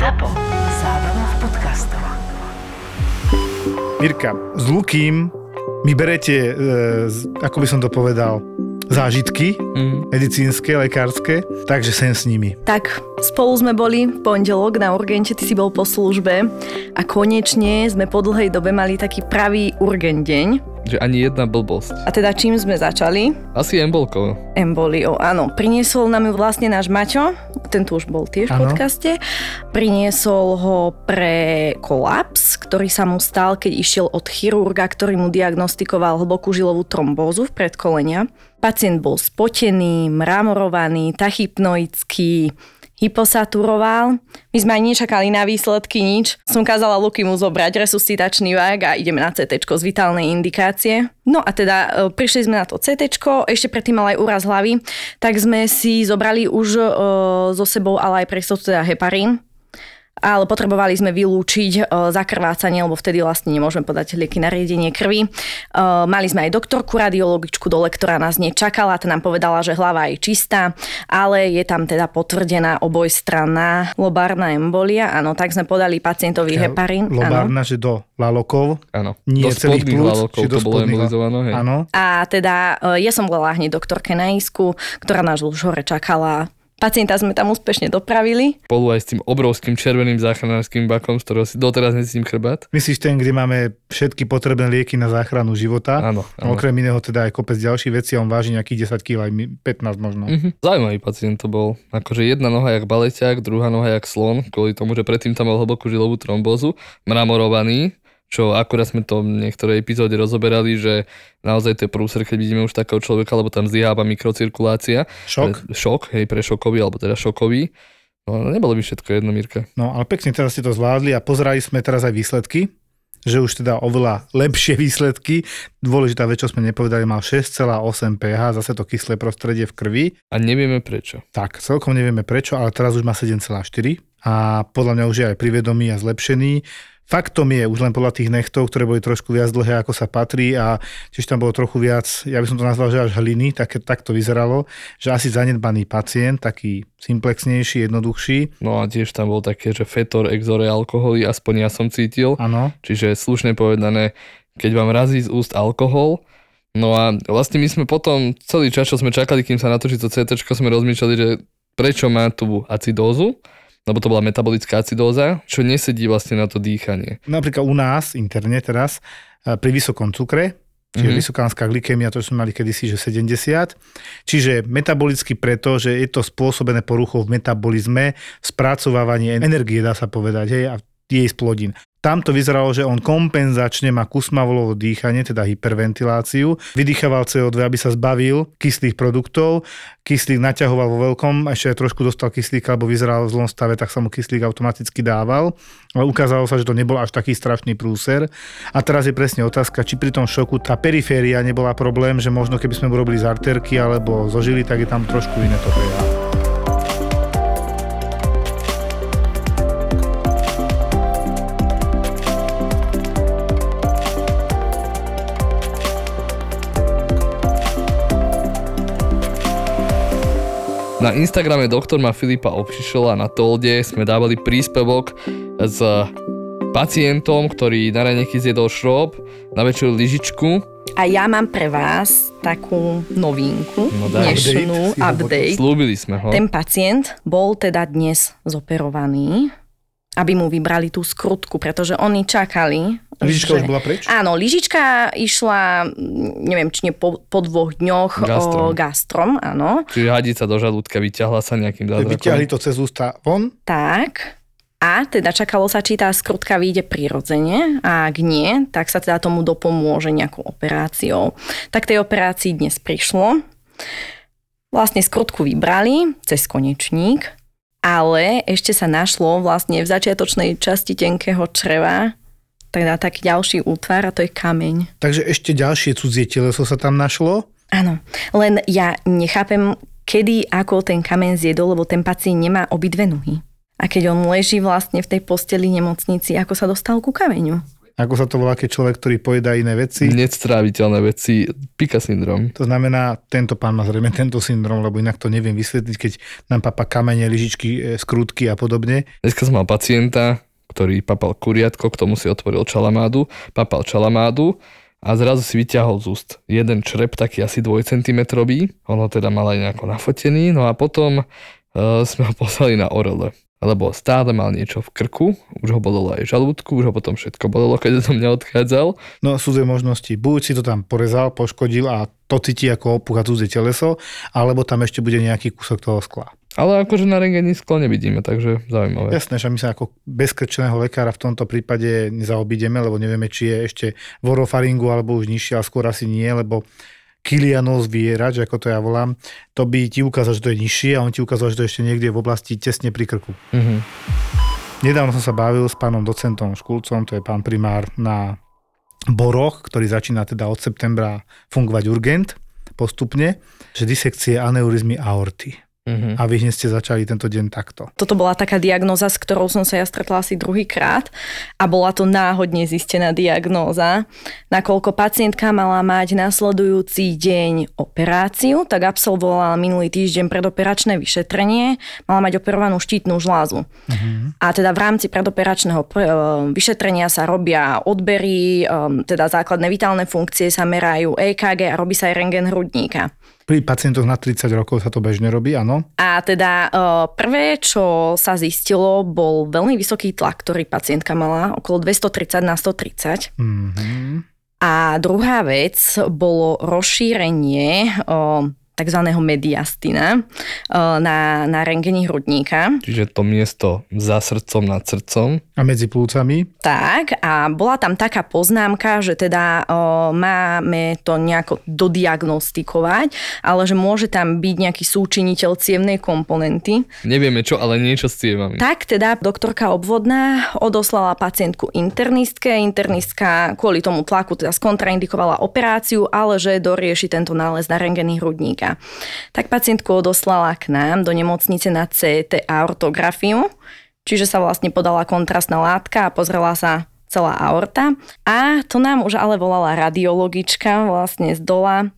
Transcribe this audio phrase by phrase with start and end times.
[0.00, 0.32] ZAPO.
[0.80, 2.00] Zábrná v podcastov.
[4.00, 5.28] Mirka, s Lukým
[5.84, 6.52] mi berete, e,
[7.12, 8.40] z- ako by som to povedal,
[8.88, 10.08] zážitky Mm.
[10.08, 12.56] medicínske, lekárske, takže sem s nimi.
[12.64, 12.88] Tak,
[13.20, 16.48] spolu sme boli v pondelok na urgente, ty si bol po službe
[16.96, 20.69] a konečne sme po dlhej dobe mali taký pravý urgent deň.
[20.88, 21.92] Že ani jedna blbosť.
[22.04, 23.36] A teda čím sme začali?
[23.52, 24.32] Asi embolkou.
[24.56, 25.52] Embolio, áno.
[25.52, 27.36] Priniesol nám ju vlastne náš Maťo,
[27.68, 29.10] ten tu už bol tiež v podcaste.
[29.70, 36.18] Priniesol ho pre kolaps, ktorý sa mu stal, keď išiel od chirurga, ktorý mu diagnostikoval
[36.24, 38.26] hlbokú žilovú trombózu v predkolenia.
[38.60, 42.52] Pacient bol spotený, mramorovaný, tachypnoický,
[43.00, 44.20] hyposaturoval.
[44.52, 46.36] My sme aj nečakali na výsledky nič.
[46.44, 51.08] Som kázala Luky mu zobrať resuscitačný vák a ideme na CT z vitálnej indikácie.
[51.24, 53.16] No a teda e, prišli sme na to CT,
[53.48, 54.82] ešte predtým mal aj úraz hlavy,
[55.22, 56.82] tak sme si zobrali už e,
[57.56, 59.40] so sebou ale aj pre teda heparín,
[60.20, 65.26] ale potrebovali sme vylúčiť e, zakrvácanie, lebo vtedy vlastne nemôžeme podať lieky na riedenie krvi.
[65.26, 65.28] E,
[66.06, 70.20] mali sme aj doktorku radiologičku dole, ktorá nás nečakala, tá nám povedala, že hlava je
[70.20, 70.76] čistá,
[71.08, 75.10] ale je tam teda potvrdená obojstranná lobárna embolia.
[75.10, 77.08] Áno, tak sme podali pacientovi heparín.
[77.08, 77.24] Áno.
[77.24, 79.16] Lobárna, že do lalokov, Áno.
[79.24, 81.38] nie do celých plúc, lalokov to bolo embolizované.
[81.48, 81.54] hej.
[81.56, 81.76] Áno.
[81.96, 86.52] A teda e, ja som bola hneď doktorke na isku, ktorá nás už hore čakala.
[86.80, 88.56] Pacienta sme tam úspešne dopravili.
[88.64, 92.64] Spolu aj s tým obrovským červeným záchranárským bakom, z ktorého si doteraz necítim chrbát.
[92.72, 93.56] Myslíš ten, kde máme
[93.92, 96.00] všetky potrebné lieky na záchranu života?
[96.00, 96.56] Áno, áno.
[96.56, 99.52] Okrem iného teda aj kopec ďalších vecí a on váži nejakých 10 kg, aj mi-
[99.60, 100.24] 15 možno.
[100.24, 100.56] Mhm.
[100.64, 101.76] Zaujímavý pacient to bol.
[101.92, 105.60] Akože jedna noha jak baleťák, druhá noha jak slon, kvôli tomu, že predtým tam mal
[105.60, 107.92] hlbokú žilovú trombózu, mramorovaný,
[108.30, 111.10] čo akurát sme to v niektorej epizóde rozoberali, že
[111.42, 115.10] naozaj to je prúser, keď vidíme už takého človeka, lebo tam zlyháva mikrocirkulácia.
[115.26, 115.66] Šok?
[115.66, 117.74] Pre, šok, hej, pre šokový, alebo teda šokový.
[118.30, 119.66] No, nebolo by všetko jedno, Mirka.
[119.74, 122.70] No ale pekne teraz ste to zvládli a pozerali sme teraz aj výsledky,
[123.26, 125.42] že už teda oveľa lepšie výsledky.
[125.82, 130.04] Dôležitá vec, čo sme nepovedali, mal 6,8 pH, zase to kyslé prostredie v krvi.
[130.30, 131.26] A nevieme prečo.
[131.34, 135.36] Tak, celkom nevieme prečo, ale teraz už má 7,4 a podľa mňa už je aj
[135.40, 136.62] privedomý a zlepšený.
[137.10, 140.54] Faktom je, už len podľa tých nechtov, ktoré boli trošku viac dlhé, ako sa patrí
[140.54, 140.78] a
[141.10, 144.06] tiež tam bolo trochu viac, ja by som to nazval, že až hliny, tak, tak
[144.06, 148.62] to vyzeralo, že asi zanedbaný pacient, taký simplexnejší, jednoduchší.
[148.62, 152.38] No a tiež tam bol také, že fetor, exore, alkoholy, aspoň ja som cítil.
[152.38, 154.14] Áno, Čiže slušne povedané,
[154.62, 156.22] keď vám razí z úst alkohol,
[156.78, 160.06] no a vlastne my sme potom celý čas, čo sme čakali, kým sa natočí to
[160.06, 161.28] CT, sme rozmýšľali, že
[161.74, 163.42] prečo má tú acidózu,
[163.88, 167.20] lebo to bola metabolická acidóza, čo nesedí vlastne na to dýchanie.
[167.24, 169.00] napríklad u nás interne teraz
[169.44, 170.56] e, pri vysokom cukre,
[170.90, 171.06] čiže Mhm.
[171.06, 171.20] mm-hmm.
[171.22, 173.78] vysokánska glykémia, to sme mali kedysi, že 70.
[174.26, 180.46] Čiže metabolicky preto, že je to spôsobené poruchou v metabolizme, spracovávanie energie, dá sa povedať,
[180.50, 180.74] hej, a
[181.10, 181.74] jej splodín.
[182.00, 187.92] Tam to vyzeralo, že on kompenzačne má kusmavolovo dýchanie, teda hyperventiláciu, vydýchaval CO2, aby sa
[187.92, 189.68] zbavil kyslých produktov,
[190.08, 193.92] kyslík naťahoval vo veľkom, ešte aj trošku dostal kyslíka, alebo vyzeral v zlom stave, tak
[193.92, 195.52] sa mu kyslík automaticky dával,
[195.92, 198.32] ale ukázalo sa, že to nebol až taký strašný prúser.
[198.72, 202.56] A teraz je presne otázka, či pri tom šoku tá periféria nebola problém, že možno
[202.56, 205.68] keby sme mu robili z arterky alebo zo žily, tak je tam trošku iné to
[205.68, 206.19] pH.
[221.00, 222.52] Na Instagrame doktor má Filipa
[223.08, 225.16] a na Tolde sme dávali príspevok
[225.56, 225.80] s
[226.76, 229.16] pacientom, ktorý na raňajky zjedol šrob,
[229.56, 230.60] na večer lyžičku.
[231.00, 234.28] A ja mám pre vás takú novinku, No daj.
[234.28, 235.56] dnešnú Update update.
[235.56, 236.28] Slúbili sme ho.
[236.28, 239.48] Ten pacient bol teda dnes zoperovaný,
[240.20, 243.00] aby mu vybrali tú skrutku, pretože oni čakali.
[243.20, 244.08] Lyžička už bola preč?
[244.08, 248.64] Áno, lyžička išla, mm, neviem, či nie po, po dvoch dňoch Gastrom.
[248.64, 249.84] O, gastrom, áno.
[249.92, 252.52] Čiže hadica do žalúdka vyťahla sa nejakým Vyťahli zázrakom.
[252.52, 254.40] to cez ústa von, Tak.
[254.80, 259.20] A teda čakalo sa, či tá skrutka vyjde prirodzene a ak nie, tak sa teda
[259.20, 261.36] tomu dopomôže nejakou operáciou.
[261.68, 263.44] Tak tej operácii dnes prišlo.
[264.72, 267.28] Vlastne skrutku vybrali cez konečník,
[267.84, 272.16] ale ešte sa našlo vlastne v začiatočnej časti tenkého čreva
[272.70, 274.98] teda taký ďalší útvar a to je kameň.
[275.02, 277.50] takže ešte ďalšie cudzie teleso sa tam našlo.
[277.70, 278.02] Áno,
[278.34, 283.38] len ja nechápem, kedy ako ten kameň zjedol, lebo ten pacient nemá obidve nohy.
[283.80, 287.80] A keď on leží vlastne v tej posteli nemocnici, ako sa dostal ku kameňu?
[288.00, 290.08] Ako sa to volá, keď človek, ktorý pojedá iné veci.
[290.08, 291.44] Nestráviteľné veci,
[291.76, 292.48] pika syndrom.
[292.56, 296.12] To znamená, tento pán má zrejme tento syndrom, lebo inak to neviem vysvetliť, keď
[296.48, 299.04] nám papa kamene, lyžičky, e, skrutky a podobne.
[299.20, 300.40] Dneska som mal pacienta,
[300.70, 304.56] ktorý papal kuriatko, k tomu si otvoril čalamádu, papal čalamádu
[305.02, 308.20] a zrazu si vyťahol z úst jeden črep, taký asi 2 cm,
[308.86, 312.86] on ho teda mal aj nejako nafotený, no a potom uh, sme ho poslali na
[312.92, 315.26] orele lebo stále mal niečo v krku,
[315.60, 318.96] už ho bolelo aj žalúdku, už ho potom všetko bolelo, keď do mňa odchádzal.
[319.20, 320.08] No sú dve možnosti.
[320.16, 324.00] Buď si to tam porezal, poškodil a to cíti ako opuch a cudzie teleso,
[324.32, 326.32] alebo tam ešte bude nejaký kúsok toho skla.
[326.58, 329.14] Ale akože na rengení sklo nevidíme, takže zaujímavé.
[329.14, 333.56] Jasné, že my sa ako bezkrčeného lekára v tomto prípade nezaobídeme, lebo nevieme, či je
[333.70, 333.86] ešte
[334.18, 336.66] v orofaringu alebo už nižšie, ale skôr asi nie, lebo
[337.22, 339.14] Kilianos vierač, ako to ja volám,
[339.54, 341.70] to by ti ukázal, že to je nižšie a on ti ukázal, že to je
[341.70, 343.30] ešte niekde v oblasti tesne pri krku.
[343.54, 343.76] Mhm.
[344.80, 348.40] Nedávno som sa bavil s pánom docentom Škulcom, to je pán primár na
[349.06, 351.20] Boroch, ktorý začína teda od septembra
[351.52, 352.28] fungovať urgent
[352.80, 353.44] postupne,
[353.76, 355.69] že disekcie aneurizmy aorty.
[355.88, 356.20] Mhm.
[356.20, 357.88] A vy hneď ste začali tento deň takto.
[357.96, 361.08] Toto bola taká diagnóza, s ktorou som sa ja stretla asi druhýkrát
[361.56, 364.04] a bola to náhodne zistená diagnóza.
[364.52, 372.44] Nakoľko pacientka mala mať nasledujúci deň operáciu, tak absolvovala minulý týždeň predoperačné vyšetrenie, mala mať
[372.44, 373.64] operovanú štítnu žlázu.
[373.64, 374.36] Uh-huh.
[374.36, 376.12] A teda v rámci predoperačného pre- e,
[376.52, 382.12] vyšetrenia sa robia odbery, um, teda základné vitálne funkcie sa merajú EKG a robí sa
[382.12, 383.16] aj rengen hrudníka.
[383.50, 385.82] Pri pacientoch na 30 rokov sa to bežne robí, áno.
[385.98, 386.70] A teda
[387.18, 393.34] prvé, čo sa zistilo, bol veľmi vysoký tlak, ktorý pacientka mala, okolo 230 na 130.
[393.34, 394.22] Uh-huh.
[394.62, 395.82] A druhá vec
[396.14, 398.06] bolo rozšírenie
[398.80, 399.00] tzv.
[399.20, 402.80] mediastina uh, na, na rengeni hrudníka.
[402.80, 405.44] Čiže to miesto za srdcom nad srdcom.
[405.54, 406.48] A medzi plúcami?
[406.64, 409.74] Tak, a bola tam taká poznámka, že teda o,
[410.16, 413.12] máme to nejako dodiagnostikovať,
[413.44, 416.88] ale že môže tam byť nejaký súčiniteľ cievnej komponenty.
[417.04, 418.56] Nevieme čo, ale niečo s cievami.
[418.56, 422.56] Tak teda doktorka obvodná odoslala pacientku internistke.
[422.56, 428.69] Internistka kvôli tomu tlaku teda skontraindikovala operáciu, ale že dorieši tento nález na rengeny hrudníka.
[429.32, 433.48] Tak pacientku odoslala k nám do nemocnice na CT ortografiu.
[434.04, 437.98] Čiže sa vlastne podala kontrastná látka a pozrela sa celá aorta.
[438.22, 441.90] A to nám už ale volala radiologička vlastne z dola,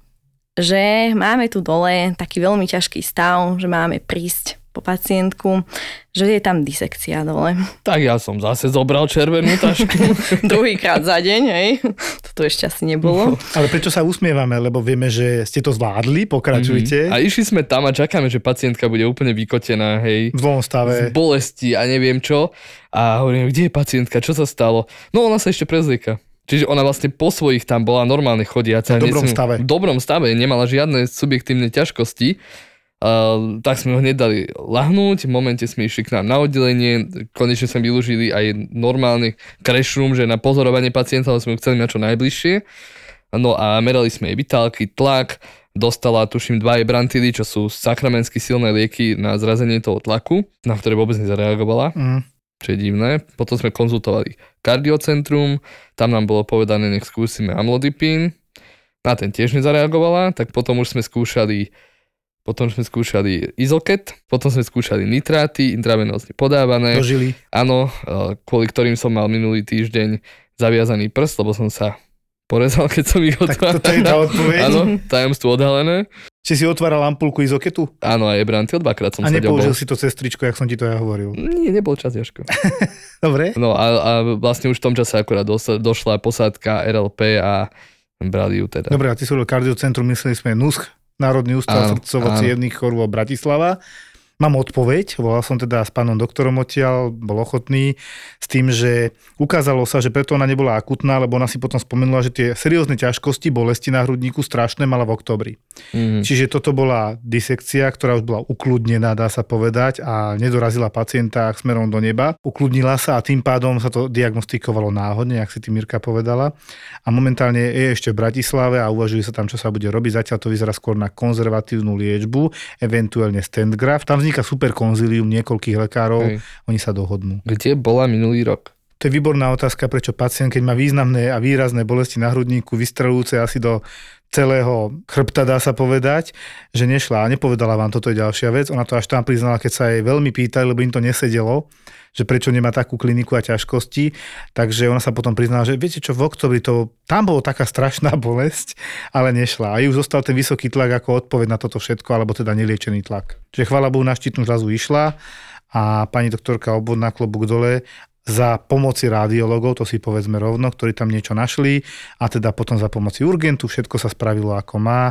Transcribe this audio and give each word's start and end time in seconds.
že 0.56 1.12
máme 1.12 1.52
tu 1.52 1.60
dole 1.60 2.16
taký 2.16 2.40
veľmi 2.40 2.64
ťažký 2.64 3.04
stav, 3.04 3.60
že 3.60 3.68
máme 3.68 4.00
prísť 4.00 4.61
po 4.72 4.80
pacientku, 4.80 5.62
že 6.10 6.26
je 6.26 6.40
tam 6.40 6.60
disekcia 6.60 7.22
dole. 7.22 7.52
Tak 7.82 8.00
ja 8.00 8.16
som 8.16 8.36
zase 8.36 8.66
zobral 8.66 9.04
červenú 9.04 9.52
tašku. 9.54 10.00
Druhýkrát 10.50 11.00
za 11.00 11.16
deň, 11.18 11.42
hej. 11.46 11.68
Toto 12.22 12.42
ešte 12.42 12.66
asi 12.66 12.84
nebolo. 12.84 13.36
Ale 13.52 13.68
prečo 13.68 13.88
sa 13.88 14.00
usmievame? 14.00 14.56
Lebo 14.56 14.80
vieme, 14.80 15.06
že 15.06 15.44
ste 15.44 15.60
to 15.60 15.70
zvládli, 15.70 16.24
pokračujte. 16.24 17.08
A 17.08 17.16
išli 17.18 17.44
sme 17.44 17.62
tam 17.62 17.84
a 17.84 17.92
čakáme, 17.92 18.26
že 18.26 18.38
pacientka 18.38 18.88
bude 18.88 19.04
úplne 19.04 19.30
vykotená, 19.30 20.00
hej. 20.00 20.32
V 20.32 20.40
zlom 20.40 20.58
Z 20.58 20.66
stave. 20.66 20.94
bolesti 21.10 21.72
a 21.72 21.84
neviem 21.84 22.18
čo. 22.18 22.50
A 22.88 23.20
hovorím, 23.20 23.48
kde 23.48 23.68
je 23.68 23.72
pacientka, 23.72 24.18
čo 24.18 24.32
sa 24.32 24.44
stalo? 24.44 24.88
No 25.10 25.22
ona 25.22 25.36
sa 25.36 25.48
ešte 25.48 25.64
prezlieka. 25.64 26.16
Čiže 26.42 26.66
ona 26.66 26.80
vlastne 26.80 27.06
po 27.06 27.30
svojich 27.30 27.62
tam 27.62 27.84
bola 27.84 28.02
normálne 28.02 28.42
chodiaca. 28.42 28.96
V 28.96 29.06
dobrom 29.06 29.22
Nesmie- 29.22 29.32
stave. 29.32 29.54
V 29.60 29.64
dobrom 29.64 29.98
stave, 29.98 30.32
nemala 30.32 30.66
žiadne 30.66 31.06
subjektívne 31.06 31.68
ťažkosti. 31.68 32.40
Uh, 33.02 33.58
tak 33.66 33.82
sme 33.82 33.98
ho 33.98 33.98
hneď 33.98 34.14
dali 34.14 34.38
lahnúť, 34.54 35.26
v 35.26 35.34
momente 35.34 35.66
sme 35.66 35.90
išli 35.90 36.06
k 36.06 36.14
nám 36.14 36.30
na 36.30 36.38
oddelenie, 36.38 37.10
konečne 37.34 37.66
sme 37.66 37.90
využili 37.90 38.30
aj 38.30 38.70
normálny 38.70 39.34
crash 39.66 39.98
room, 39.98 40.14
že 40.14 40.22
na 40.22 40.38
pozorovanie 40.38 40.94
pacienta, 40.94 41.34
ale 41.34 41.42
sme 41.42 41.58
ho 41.58 41.58
chceli 41.58 41.82
mať 41.82 41.98
čo 41.98 41.98
najbližšie. 41.98 42.54
No 43.42 43.58
a 43.58 43.82
merali 43.82 44.06
sme 44.06 44.30
jej 44.30 44.38
vitálky, 44.38 44.86
tlak, 44.86 45.42
dostala 45.74 46.30
tuším 46.30 46.62
dva 46.62 46.78
brantily, 46.86 47.34
čo 47.34 47.42
sú 47.42 47.66
sakramensky 47.66 48.38
silné 48.38 48.70
lieky 48.70 49.18
na 49.18 49.34
zrazenie 49.34 49.82
toho 49.82 49.98
tlaku, 49.98 50.46
na 50.62 50.78
ktoré 50.78 50.94
vôbec 50.94 51.18
nezareagovala. 51.18 51.90
Mm. 51.98 52.22
čo 52.62 52.68
je 52.70 52.78
divné. 52.78 53.18
Potom 53.34 53.58
sme 53.58 53.74
konzultovali 53.74 54.38
kardiocentrum, 54.62 55.58
tam 55.98 56.14
nám 56.14 56.30
bolo 56.30 56.46
povedané, 56.46 56.86
nech 56.86 57.02
skúsime 57.02 57.50
amlodipín, 57.50 58.38
na 59.02 59.18
ten 59.18 59.34
tiež 59.34 59.58
nezareagovala, 59.58 60.30
tak 60.30 60.54
potom 60.54 60.78
už 60.78 60.94
sme 60.94 61.02
skúšali 61.02 61.74
potom 62.42 62.66
sme 62.66 62.82
skúšali 62.82 63.54
izoket, 63.54 64.18
potom 64.26 64.50
sme 64.50 64.66
skúšali 64.66 65.06
nitráty, 65.06 65.74
intravenózne 65.78 66.34
podávané. 66.34 66.98
Dožili. 66.98 67.38
Áno, 67.54 67.86
e, 67.86 68.34
kvôli 68.42 68.66
ktorým 68.66 68.98
som 68.98 69.14
mal 69.14 69.30
minulý 69.30 69.62
týždeň 69.62 70.18
zaviazaný 70.58 71.10
prst, 71.14 71.38
lebo 71.38 71.54
som 71.54 71.70
sa 71.70 71.94
porezal, 72.50 72.90
keď 72.90 73.04
som 73.06 73.20
ich 73.24 73.38
Tak 73.38 73.80
toto 73.80 73.88
je 73.88 74.02
tá 74.04 74.14
odpoveď. 74.18 74.60
Áno, 74.68 74.80
tajomstvo 75.08 75.56
odhalené. 75.56 76.10
Či 76.42 76.58
si 76.58 76.64
otváral 76.66 76.98
ampulku 77.06 77.46
izoketu 77.46 77.86
Áno, 78.02 78.26
aj 78.26 78.42
Brantil, 78.42 78.82
dvakrát 78.82 79.14
som 79.14 79.22
a 79.22 79.30
sa 79.30 79.38
nepoužil 79.38 79.70
ďobol. 79.70 79.78
si 79.78 79.86
to 79.86 79.94
cez 79.94 80.10
tričko, 80.10 80.42
jak 80.42 80.58
som 80.58 80.66
ti 80.66 80.74
to 80.74 80.82
ja 80.82 80.98
hovoril. 80.98 81.38
Nie, 81.38 81.70
nebol 81.70 81.94
čas, 81.94 82.18
Jožko. 82.18 82.42
Dobre? 83.24 83.54
No 83.54 83.78
a, 83.78 83.86
a 84.02 84.10
vlastne 84.34 84.66
už 84.68 84.82
v 84.82 84.84
tom 84.90 84.94
čase 84.98 85.22
akurát 85.22 85.46
došla 85.78 86.18
posádka 86.18 86.82
RLP 86.82 87.38
a 87.38 87.70
brali 88.18 88.58
ju 88.58 88.66
teda. 88.66 88.90
Dobre, 88.90 89.08
a 89.08 89.14
ty 89.14 89.22
si 89.22 89.30
hovoril 89.30 89.46
kardiocentrum, 89.46 90.02
mysleli 90.10 90.34
sme 90.34 90.58
NUSCH, 90.58 91.01
Národný 91.22 91.62
ústav 91.62 91.86
Áno, 91.86 91.88
srdcovo-cievných 91.94 92.74
chorôb 92.74 93.06
Bratislava. 93.06 93.78
Mám 94.42 94.58
odpoveď, 94.58 95.22
volal 95.22 95.46
som 95.46 95.54
teda 95.54 95.86
s 95.86 95.94
pánom 95.94 96.18
doktorom 96.18 96.58
odtiaľ, 96.58 97.14
bol 97.14 97.38
ochotný, 97.38 97.94
s 98.42 98.50
tým, 98.50 98.74
že 98.74 99.14
ukázalo 99.38 99.86
sa, 99.86 100.02
že 100.02 100.10
preto 100.10 100.34
ona 100.34 100.50
nebola 100.50 100.74
akutná, 100.74 101.22
lebo 101.22 101.38
ona 101.38 101.46
si 101.46 101.62
potom 101.62 101.78
spomenula, 101.78 102.26
že 102.26 102.34
tie 102.34 102.48
seriózne 102.58 102.98
ťažkosti, 102.98 103.54
bolesti 103.54 103.94
na 103.94 104.02
hrudníku 104.02 104.42
strašné 104.42 104.82
mala 104.82 105.06
v 105.06 105.14
oktobri. 105.14 105.52
Mm. 105.94 106.26
Čiže 106.26 106.50
toto 106.50 106.74
bola 106.74 107.14
disekcia, 107.22 107.86
ktorá 107.86 108.18
už 108.18 108.26
bola 108.26 108.42
ukludnená, 108.42 109.14
dá 109.14 109.30
sa 109.30 109.46
povedať, 109.46 110.02
a 110.02 110.34
nedorazila 110.34 110.90
pacienta 110.90 111.54
smerom 111.54 111.86
do 111.86 112.02
neba. 112.02 112.34
Ukludnila 112.42 112.98
sa 112.98 113.22
a 113.22 113.24
tým 113.24 113.46
pádom 113.46 113.78
sa 113.78 113.94
to 113.94 114.10
diagnostikovalo 114.10 114.90
náhodne, 114.90 115.38
ak 115.38 115.54
si 115.54 115.62
ty 115.62 115.70
Mirka 115.70 116.02
povedala. 116.02 116.50
A 117.06 117.14
momentálne 117.14 117.62
je 117.62 117.94
ešte 117.94 118.10
v 118.10 118.26
Bratislave 118.26 118.82
a 118.82 118.90
uvažuje 118.90 119.22
sa 119.22 119.30
tam, 119.30 119.46
čo 119.46 119.54
sa 119.54 119.70
bude 119.70 119.86
robiť. 119.86 120.18
Zatiaľ 120.18 120.38
to 120.42 120.50
vyzerá 120.50 120.74
skôr 120.74 120.98
na 120.98 121.14
konzervatívnu 121.14 121.94
liečbu, 121.94 122.50
eventuálne 122.82 123.38
stent 123.38 123.78
graft. 123.78 124.10
Tam 124.10 124.18
vzniká 124.32 124.48
super 124.48 124.72
konzílium 124.72 125.28
niekoľkých 125.28 125.76
lekárov, 125.76 126.24
Hej. 126.24 126.40
oni 126.64 126.80
sa 126.80 126.96
dohodnú. 126.96 127.44
Kde 127.44 127.76
bola 127.76 128.08
minulý 128.08 128.48
rok? 128.48 128.72
To 128.96 129.10
je 129.10 129.12
výborná 129.12 129.52
otázka, 129.52 129.92
prečo 129.92 130.16
pacient, 130.16 130.48
keď 130.48 130.62
má 130.64 130.72
významné 130.72 131.28
a 131.28 131.36
výrazné 131.36 131.84
bolesti 131.84 132.16
na 132.16 132.32
hrudníku, 132.32 132.80
vystrelujúce 132.80 133.36
asi 133.36 133.60
do 133.60 133.84
celého 134.32 134.96
chrbta, 135.04 135.44
dá 135.44 135.60
sa 135.60 135.76
povedať, 135.76 136.32
že 136.72 136.88
nešla 136.88 137.28
a 137.28 137.28
nepovedala 137.28 137.76
vám, 137.76 137.92
toto 137.92 138.08
je 138.08 138.16
ďalšia 138.16 138.48
vec. 138.48 138.72
Ona 138.72 138.88
to 138.88 138.96
až 138.96 139.04
tam 139.04 139.20
priznala, 139.20 139.60
keď 139.60 139.72
sa 139.74 139.84
jej 139.92 140.00
veľmi 140.00 140.32
pýtali, 140.32 140.64
lebo 140.64 140.80
im 140.80 140.88
to 140.88 141.04
nesedelo, 141.04 141.68
že 142.12 142.28
prečo 142.28 142.52
nemá 142.52 142.68
takú 142.68 143.00
kliniku 143.00 143.40
a 143.40 143.42
ťažkosti. 143.42 144.12
Takže 144.52 144.92
ona 144.92 145.00
sa 145.00 145.16
potom 145.16 145.32
priznala, 145.32 145.64
že 145.64 145.80
viete 145.80 145.98
čo, 145.98 146.12
v 146.12 146.28
oktobri 146.28 146.60
to, 146.60 146.92
tam 147.08 147.24
bolo 147.24 147.40
taká 147.40 147.64
strašná 147.64 148.12
bolesť, 148.20 148.76
ale 149.16 149.32
nešla. 149.32 149.72
A 149.72 149.80
ju 149.80 149.96
zostal 149.96 150.20
ten 150.20 150.36
vysoký 150.36 150.68
tlak 150.68 151.02
ako 151.02 151.24
odpoveď 151.26 151.48
na 151.48 151.58
toto 151.58 151.80
všetko, 151.80 152.08
alebo 152.12 152.36
teda 152.36 152.52
neliečený 152.52 153.00
tlak. 153.02 153.40
Čiže 153.56 153.72
chvála 153.72 153.88
Bohu 153.88 154.04
na 154.04 154.12
štítnu 154.12 154.44
žľazu 154.44 154.68
išla 154.68 155.16
a 155.72 156.04
pani 156.12 156.28
doktorka 156.28 156.76
obvodná 156.76 157.08
klobúk 157.08 157.48
dole 157.48 157.88
za 158.22 158.54
pomoci 158.60 159.10
radiologov, 159.10 159.82
to 159.82 159.84
si 159.88 159.98
povedzme 159.98 160.38
rovno, 160.38 160.70
ktorí 160.70 160.94
tam 160.94 161.10
niečo 161.10 161.34
našli 161.34 161.82
a 162.22 162.30
teda 162.30 162.54
potom 162.54 162.78
za 162.78 162.86
pomoci 162.86 163.26
urgentu 163.26 163.66
všetko 163.66 163.98
sa 163.98 164.06
spravilo 164.06 164.54
ako 164.54 164.78
má. 164.78 165.10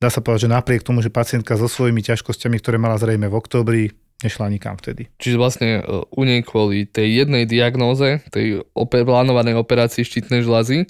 Dá 0.00 0.08
sa 0.10 0.18
povedať, 0.24 0.48
že 0.48 0.54
napriek 0.56 0.82
tomu, 0.82 1.04
že 1.04 1.12
pacientka 1.12 1.54
so 1.54 1.70
svojimi 1.70 2.00
ťažkosťami, 2.02 2.56
ktoré 2.58 2.80
mala 2.80 2.96
zrejme 2.98 3.28
v 3.28 3.38
oktobri, 3.38 3.82
nešla 4.20 4.52
nikam 4.52 4.76
vtedy. 4.76 5.08
Čiže 5.16 5.36
vlastne 5.40 5.68
e, 5.80 5.82
u 6.12 6.22
nej 6.24 6.44
kvôli 6.44 6.84
tej 6.84 7.24
jednej 7.24 7.48
diagnóze, 7.48 8.20
tej 8.28 8.64
ope- 8.76 9.04
plánovanej 9.04 9.56
operácii 9.56 10.04
štítnej 10.04 10.44
žľazy, 10.44 10.88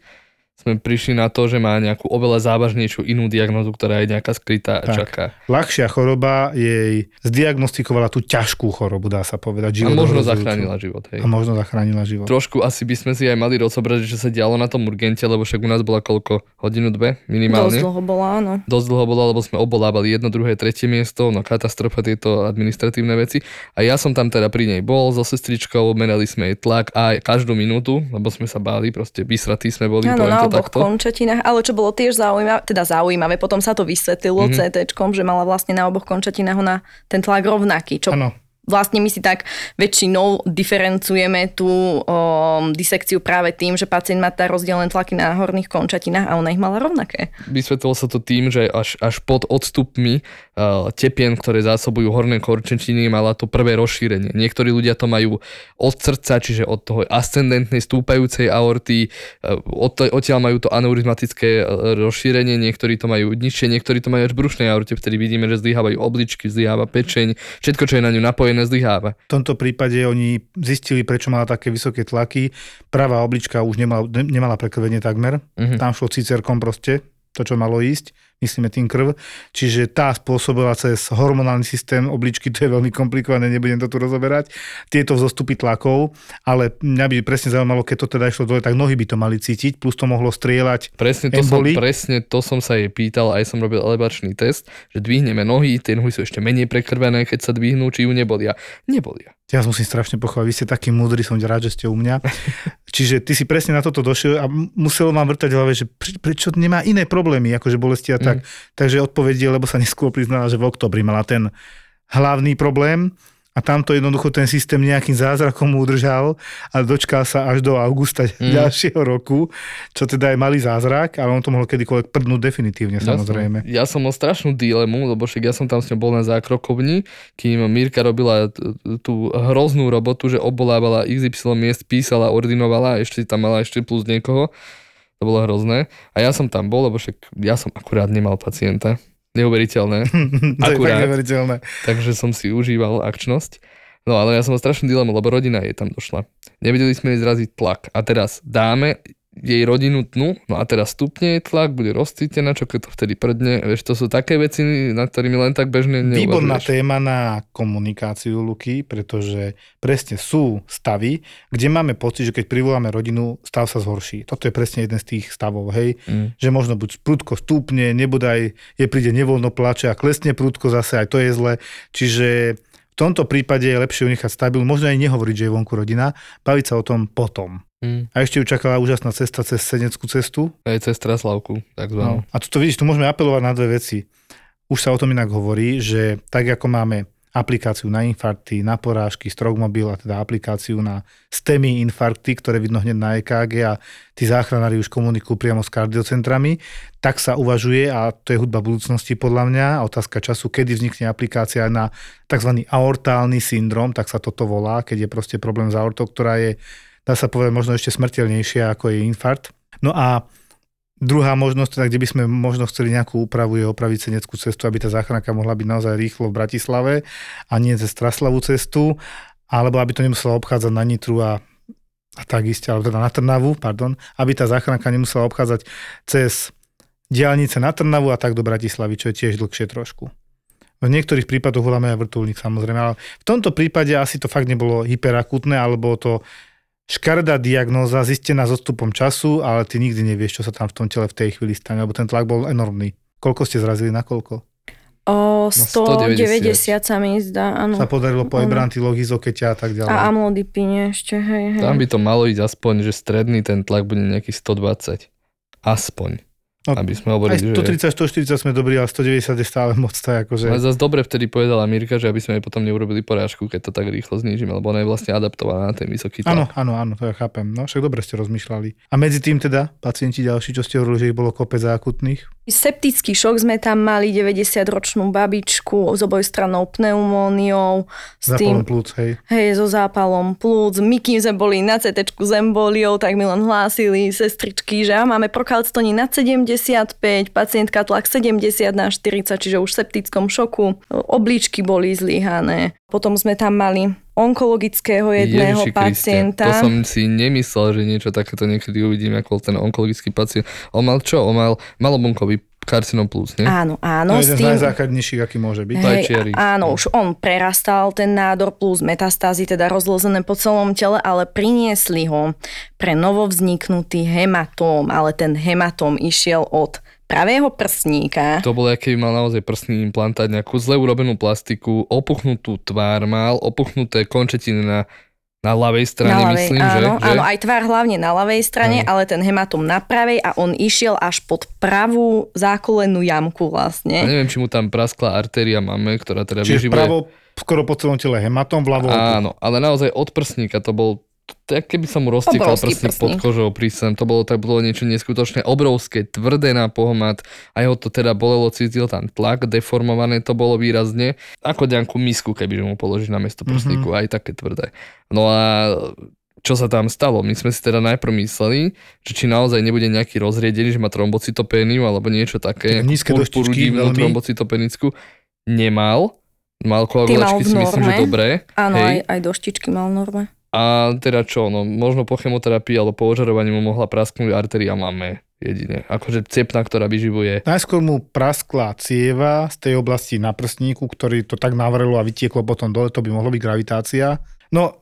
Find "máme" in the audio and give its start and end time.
161.69-161.95, 186.69-187.09, 284.99-285.31, 335.59-335.97, 374.75-375.23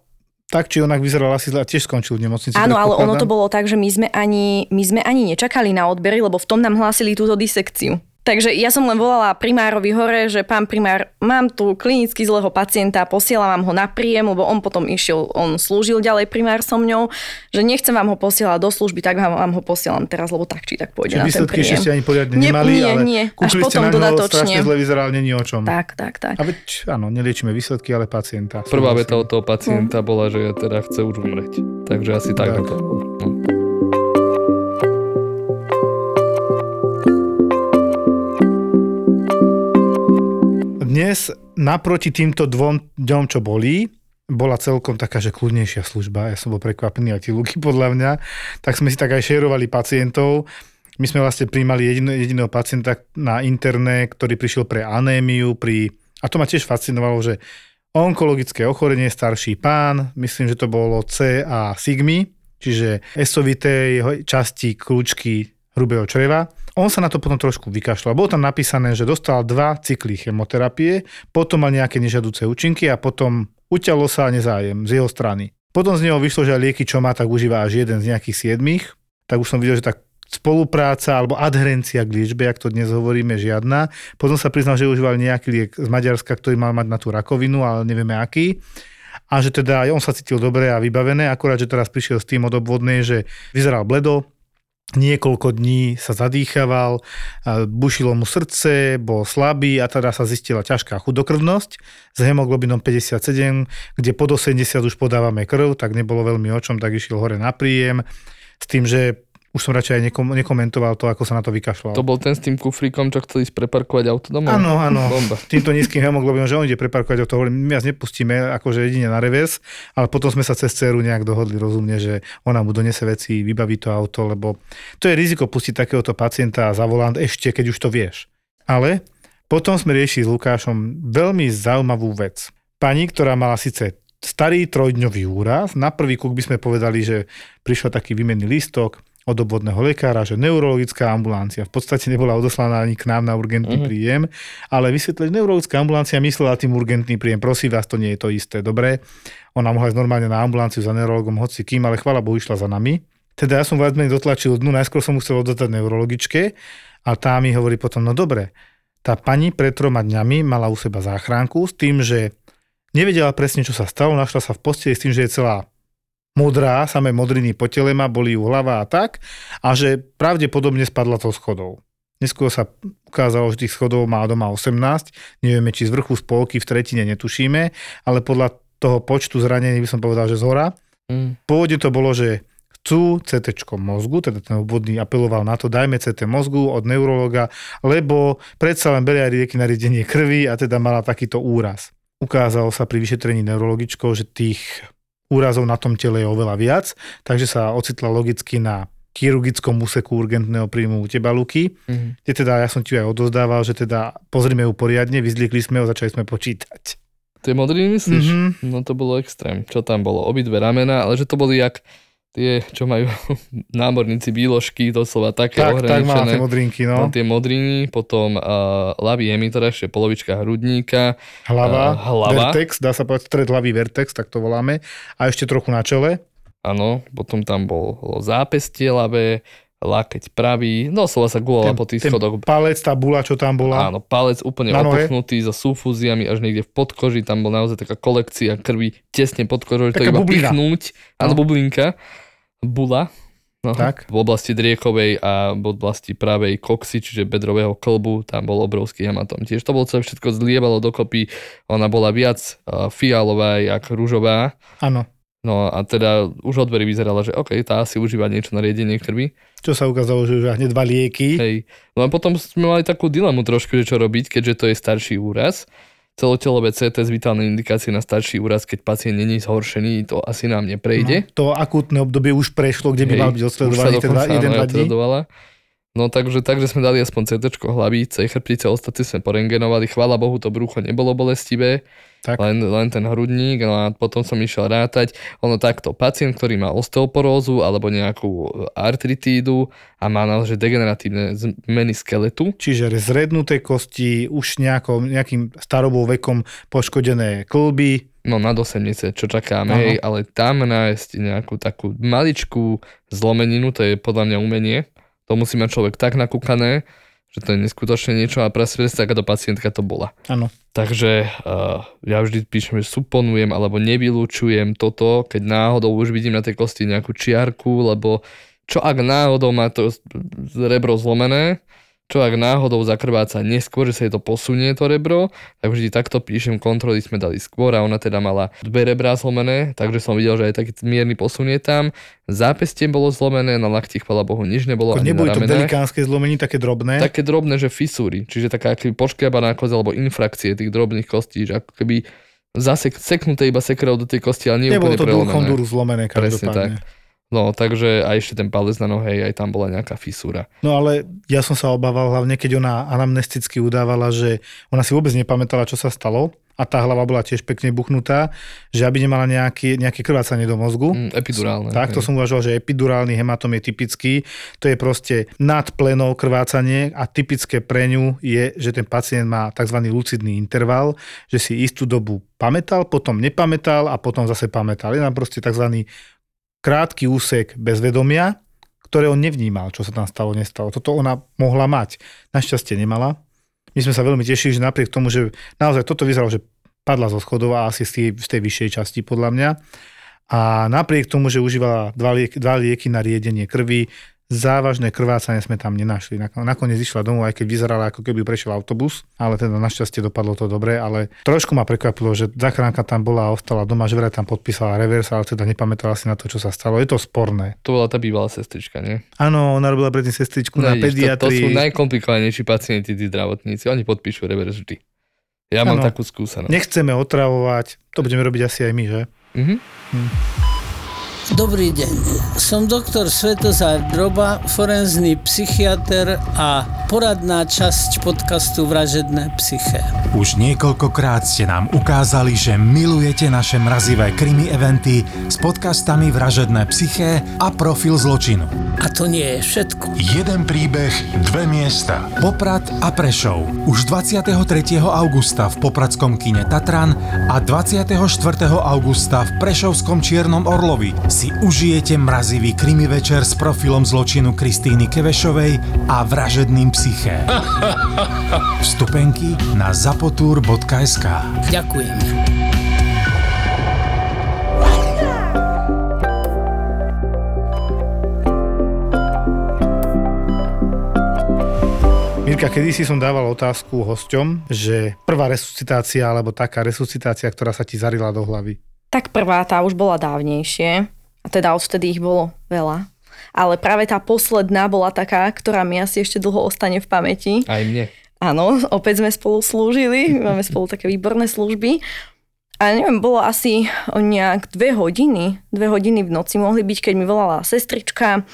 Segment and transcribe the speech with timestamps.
[0.49, 2.57] tak či onak vyzeral asi zle a tiež skončil v nemocnici.
[2.57, 5.93] Áno, ale ono to bolo tak, že my sme, ani, my sme ani nečakali na
[5.93, 8.01] odbery, lebo v tom nám hlásili túto disekciu.
[8.29, 13.09] Takže ja som len volala primárovi hore, že pán primár, mám tu klinicky zlého pacienta,
[13.09, 17.09] posielam vám ho na príjem, lebo on potom išiel, on slúžil ďalej primár so mňou,
[17.57, 20.69] že nechcem vám ho posielať do služby, tak vám, vám ho posielam teraz, lebo tak
[20.69, 21.81] či tak pôjde Čiže na ten výsledky ešte príjem.
[21.81, 23.23] ste ani poriadne Nie, nemali, nie, ale nie.
[23.33, 24.57] Až ste potom ňo, dodatočne.
[24.61, 25.65] zle vyzeral, není o čom.
[25.65, 26.37] Tak, tak, tak.
[26.37, 28.61] A veď, áno, neliečíme výsledky, ale pacienta.
[28.69, 31.65] Prvá veta od toho pacienta bola, že teda chce už umrieť.
[31.89, 32.61] Takže asi tak.
[32.61, 32.69] Tak.
[32.69, 33.18] to bolo.
[40.99, 43.87] Dnes naproti týmto dvom dňom, čo boli,
[44.27, 46.35] bola celkom taká, že kľudnejšia služba.
[46.35, 48.11] Ja som bol prekvapený aj tí ľuky podľa mňa.
[48.67, 50.51] Tak sme si tak aj šerovali pacientov.
[50.99, 55.87] My sme vlastne príjmali jedino, jediného pacienta na interné, ktorý prišiel pre anémiu, pri...
[56.19, 57.39] a to ma tiež fascinovalo, že
[57.95, 62.27] onkologické ochorenie, starší pán, myslím, že to bolo C a sigmy,
[62.59, 65.47] čiže esovité časti kľúčky
[65.79, 66.51] hrubého čreva.
[66.79, 68.15] On sa na to potom trošku vykašľal.
[68.15, 71.03] Bolo tam napísané, že dostal dva cykly chemoterapie,
[71.35, 75.51] potom mal nejaké nežadúce účinky a potom uťalo sa nezájem z jeho strany.
[75.75, 78.95] Potom z neho vyšlo, že lieky, čo má, tak užíva až jeden z nejakých siedmých.
[79.27, 83.35] Tak už som videl, že tak spolupráca alebo adherencia k liečbe, ak to dnes hovoríme,
[83.35, 83.91] žiadna.
[84.15, 87.67] Potom sa priznal, že užíval nejaký liek z Maďarska, ktorý mal mať na tú rakovinu,
[87.67, 88.63] ale nevieme aký.
[89.27, 92.47] A že teda on sa cítil dobre a vybavené, akurát, že teraz prišiel s tým
[92.47, 94.38] od obvodnej, že vyzeral bledo,
[94.97, 97.05] niekoľko dní sa zadýchaval,
[97.69, 101.71] bušilo mu srdce, bol slabý a teda sa zistila ťažká chudokrvnosť
[102.17, 103.69] s hemoglobinom 57,
[104.01, 107.53] kde pod 80 už podávame krv, tak nebolo veľmi o čom, tak išiel hore na
[107.53, 108.01] príjem.
[108.59, 111.97] S tým, že už som radšej aj nekom, nekomentoval to, ako sa na to vykašľal.
[111.97, 114.53] To bol ten s tým kufríkom, čo chcel ísť preparkovať auto domov?
[114.53, 115.09] Áno, áno.
[115.09, 115.41] Bomba.
[115.49, 119.25] Týmto nízkym hemoglobinom, že on ide preparkovať od toho, my vás nepustíme, akože jedine na
[119.25, 119.65] revers,
[119.97, 123.81] ale potom sme sa cez ceru nejak dohodli rozumne, že ona mu donese veci, vybaví
[123.81, 124.61] to auto, lebo
[125.01, 128.29] to je riziko pustiť takéhoto pacienta za volant ešte, keď už to vieš.
[128.69, 129.01] Ale
[129.49, 132.53] potom sme riešili s Lukášom veľmi zaujímavú vec.
[132.77, 137.31] Pani, ktorá mala síce starý trojdňový úraz, na prvý kúk by sme povedali, že
[137.63, 142.97] prišiel taký výmenný lístok, od obvodného lekára, že neurologická ambulancia v podstate nebola odoslaná ani
[142.97, 143.85] k nám na urgentný Mhm.
[143.85, 144.23] príjem,
[144.73, 147.37] ale vysvetlili, že neurologická ambulancia myslela tým urgentný príjem.
[147.37, 148.65] Prosím vás, to nie je to isté.
[148.65, 149.05] Dobre,
[149.53, 152.65] ona mohla ísť normálne na ambulanciu za neurologom, hoci kým, ale chvala Bohu išla za
[152.73, 153.05] nami.
[153.37, 156.57] Teda ja som viac menej dotlačil dnu, najskôr som mu chcel oddať neurologičke
[157.05, 158.51] a tá mi hovorí potom, no dobre,
[159.05, 162.35] tá pani pred troma dňami mala u seba záchranku s tým, že
[162.97, 165.69] nevedela presne, čo sa stalo, našla sa v posteli s tým, že je celá
[166.39, 169.19] modrá, samé modriny po tele má, boli ju hlava a tak,
[169.59, 171.83] a že pravdepodobne spadla to schodov.
[172.19, 172.67] Neskôr sa
[173.07, 177.03] ukázalo, že tých schodov má doma 18, nevieme, či z vrchu, z polky, v tretine
[177.07, 177.63] netušíme,
[178.07, 180.75] ale podľa toho počtu zranení by som povedal, že z hora.
[181.11, 181.39] Mm.
[181.47, 182.43] Pôvodne to bolo, že
[182.79, 187.51] chcú CT mozgu, teda ten obvodný apeloval na to, dajme CT mozgu od neurologa,
[187.87, 191.95] lebo predsa len belia rieky na riedenie krvi a teda mala takýto úraz.
[192.19, 194.59] Ukázalo sa pri vyšetrení neurologičkou, že tých
[195.29, 196.87] úrazov na tom tele je oveľa viac,
[197.23, 202.17] takže sa ocitla logicky na chirurgickom úseku urgentného príjmu u teba, Luky, Mm.
[202.23, 205.91] kde teda ja som ti aj odozdával, že teda pozrime ju poriadne, vyzliekli sme ho,
[205.91, 206.83] začali sme počítať.
[207.39, 208.25] Tie modriny myslíš?
[208.27, 208.49] Mhm.
[208.73, 209.63] No to bolo extrém.
[209.67, 210.27] Čo tam bolo?
[210.27, 211.83] Obidve ramena, ale že to boli jak
[212.39, 213.11] tie, čo majú
[213.75, 216.31] námorníci výložky, doslova také Tak, tak má ohraničené.
[216.31, 217.11] tie modrinky, No.
[217.11, 218.43] Tie modriny, potom uh,
[218.97, 222.33] ľavý emitor, ešte polovička hrudníka, Hlava, Eh, hlava.
[222.47, 224.79] vertex, dá sa povedať stred hlavy vertex, tak to voláme.
[225.15, 226.23] A ešte trochu na čele.
[226.61, 229.43] áno, potom tam bol, bolo zápestie ľavé,
[229.79, 232.43] lakeť pravý, no slova sa gulovala po tých ten schodoch.
[232.43, 233.87] palec, tá bula, čo tam bola.
[233.87, 238.59] Áno, palec úplne opuchnutý so súfúziami až niekde v podkoži, tam bol naozaj taká kolekcia
[238.59, 240.51] krvi tesne pod kožou, že to iba bublina.
[240.51, 240.83] pichnúť,
[241.17, 241.39] áno, No.
[241.39, 241.95] bublinka,
[242.65, 243.11] bula,
[243.63, 244.11] no, Tak.
[244.11, 249.43] v oblasti driekovej a v oblasti pravej koxy, čiže bedrového klbu, tam bol obrovský hematom.
[249.47, 251.31] Tiež to bolo celé všetko zlievalo dokopy,
[251.71, 252.39] ona bola viac
[252.91, 255.07] fialová, jak rúžová, Áno.
[255.47, 259.35] no a teda už od vyzerala, že OK, tá si užíva niečo na riedenie krvi.
[259.59, 261.35] Čo sa ukázalo, že už hneď dva lieky.
[261.39, 261.57] Hej.
[261.99, 265.19] No a potom sme mali takú dilemu trošku, že čo robiť, keďže to je starší
[265.19, 265.67] úraz.
[266.19, 270.67] Celotelové CT z vitálnej indikácie na starší úraz, keď pacient není zhoršený, to asi nám
[270.67, 271.31] neprejde.
[271.31, 274.35] No, to akútne obdobie už prešlo, kde by Hej, mal byť odsledovaný ten dokonca, dva-
[274.35, 274.85] jeden, dva dní.
[275.95, 280.43] No takže, takže sme dali aspoň CT hlavy, C chrbtice, ostatní sme porengenovali, chvála Bohu,
[280.43, 281.87] to brucho nebolo bolestivé,
[282.23, 282.43] Tak.
[282.43, 286.75] len, len ten hrudník, no a potom som išiel rátať, ono takto, pacient, ktorý má
[286.75, 289.71] osteoporózu alebo nejakú artritídu
[290.03, 297.47] a má naozaj degeneratívne zmeny skeletu, Čiže zrednuté kosti, už nejako, nejakým starobou vekom poškodené
[297.47, 298.11] klby.
[298.29, 303.95] no nad 80, čo čakáme, hej, ale tam nájsť nejakú takú maličkú zlomeninu, to je
[303.97, 304.79] podľa mňa umenie.
[305.29, 306.85] To musí mať človek tak nakúkané,
[307.29, 310.17] že to je neskutočne niečo a presne takáto pacientka to bola.
[310.33, 310.49] Áno.
[310.73, 316.43] Takže uh, ja vždy píšem, že suponujem alebo nevylúčujem toto, keď náhodou už vidím na
[316.45, 318.25] tej kosti nejakú čiarku, lebo
[318.69, 319.93] čo ak náhodou má to
[320.57, 321.65] rebro zlomené,
[322.09, 325.29] čo ak náhodou zakrváca neskôr, že sa jej to posunie to rebro,
[325.61, 329.77] tak vždy takto píšem, kontroly sme dali skôr a ona teda mala dve rebrá zlomené,
[329.77, 331.93] takže som videl, že aj taký mierny posun je tam.
[332.25, 335.69] Zápestie bolo zlomené, na lakti chvala Bohu nič nebolo, Ako neboli to ramenách.
[335.69, 336.97] velikánske zlomení, také drobné.
[336.97, 341.61] Také drobné, že fisúry, čiže taká akoby poškriabaná kosť alebo infrakcie tých drobných kostí, že
[341.61, 342.09] ako keby
[342.57, 345.29] zasek, seknuté iba sekrou do tej kosti, ale nie Nebolo úplne to prelomené.
[345.29, 346.98] dúchom zlomené Presne každopádne.
[347.29, 350.49] No, takže aj ešte ten palec na nohe, aj tam bola nejaká fisúra.
[350.65, 354.41] No ale ja som sa obával hlavne, keď ona anamnesticky udávala, že
[354.73, 358.35] ona si vôbec nepamätala, čo sa stalo a tá hlava bola tiež pekne buchnutá,
[358.75, 360.91] že aby nemala nejaké, nejaké krvácanie do mozgu.
[360.91, 361.71] Mm, epidurálne.
[361.71, 364.15] Tak, to som uvažoval, že epidurálny hematom je typický.
[364.59, 369.55] To je proste nad plenou krvácanie a typické pre ňu je, že ten pacient má
[369.55, 369.79] tzv.
[369.87, 370.99] lucidný interval,
[371.31, 374.99] že si istú dobu pamätal, potom nepamätal a potom zase pamätal.
[374.99, 375.87] Je tam proste tzv.
[376.61, 378.43] Krátky úsek bezvedomia,
[378.89, 380.73] ktoré on nevnímal, čo sa tam stalo, nestalo.
[380.73, 382.01] Toto ona mohla mať.
[382.33, 383.21] Našťastie nemala.
[383.77, 386.41] My sme sa veľmi tešili, že napriek tomu, že naozaj toto vyzeralo, že
[386.89, 389.51] padla zo schodov a asi z tej, z tej vyššej časti podľa mňa.
[390.29, 393.93] A napriek tomu, že užívala dva, liek, dva lieky na riedenie krvi,
[394.29, 396.17] závažné krvácanie sme tam nenašli.
[396.17, 400.33] Nak- Nakoniec išla domov, aj keď vyzerala, ako keby prešiel autobus, ale teda našťastie dopadlo
[400.35, 404.11] to dobre, ale trošku ma prekvapilo, že zachránka tam bola a ostala doma, že vraj
[404.11, 406.77] tam podpísala revers, ale teda nepamätala si na to, čo sa stalo.
[406.77, 407.57] Je to sporné.
[407.63, 409.01] To bola tá bývalá sestrička, nie?
[409.17, 411.57] Áno, ona robila predtým sestričku na vidíš, to, to sú pediatrii.
[411.65, 413.65] najkomplikovanejší pacienti, tí zdravotníci.
[413.67, 414.77] Oni podpíšu reverz vždy.
[415.49, 415.89] Ja mám Áno.
[415.89, 416.53] takú skúsenosť.
[416.53, 419.01] Nechceme otravovať, to budeme robiť asi aj my, že?
[419.33, 420.48] Mhm.
[421.37, 421.97] Dobrý deň,
[422.41, 429.85] som doktor Svetozár Droba, forenzný psychiatr a poradná časť podcastu Vražedné psyché.
[430.17, 437.21] Už niekoľkokrát ste nám ukázali, že milujete naše mrazivé krimi eventy s podcastami Vražedné psyché
[437.37, 438.49] a Profil zločinu.
[438.79, 439.99] A to nie je všetko.
[439.99, 440.95] Jeden príbeh,
[441.29, 442.09] dve miesta.
[442.23, 443.69] Poprad a Prešov.
[443.69, 444.33] Už 23.
[444.81, 446.95] augusta v Popradskom kine Tatran
[447.29, 447.99] a 24.
[448.49, 455.59] augusta v Prešovskom Čiernom Orlovi si užijete mrazivý krimi večer s profilom zločinu Kristýny Kevešovej
[455.91, 457.27] a vražedným psyché.
[458.63, 461.07] Vstupenky na zapotur.sk
[461.51, 461.99] Ďakujem.
[472.23, 477.67] Mirka, kedy si som dával otázku hosťom, že prvá resuscitácia alebo taká resuscitácia, ktorá sa
[477.67, 478.63] ti zarila do hlavy.
[478.87, 482.89] Tak prvá tá už bola dávnejšie, a teda odvtedy ich bolo veľa.
[483.35, 487.35] Ale práve tá posledná bola taká, ktorá mi asi ešte dlho ostane v pamäti.
[487.47, 487.91] Aj mne.
[488.19, 491.83] Áno, opäť sme spolu slúžili, máme spolu také výborné služby.
[492.59, 497.07] A neviem, bolo asi nejak dve hodiny, dve hodiny v noci mohli byť, keď mi
[497.07, 498.27] volala sestrička,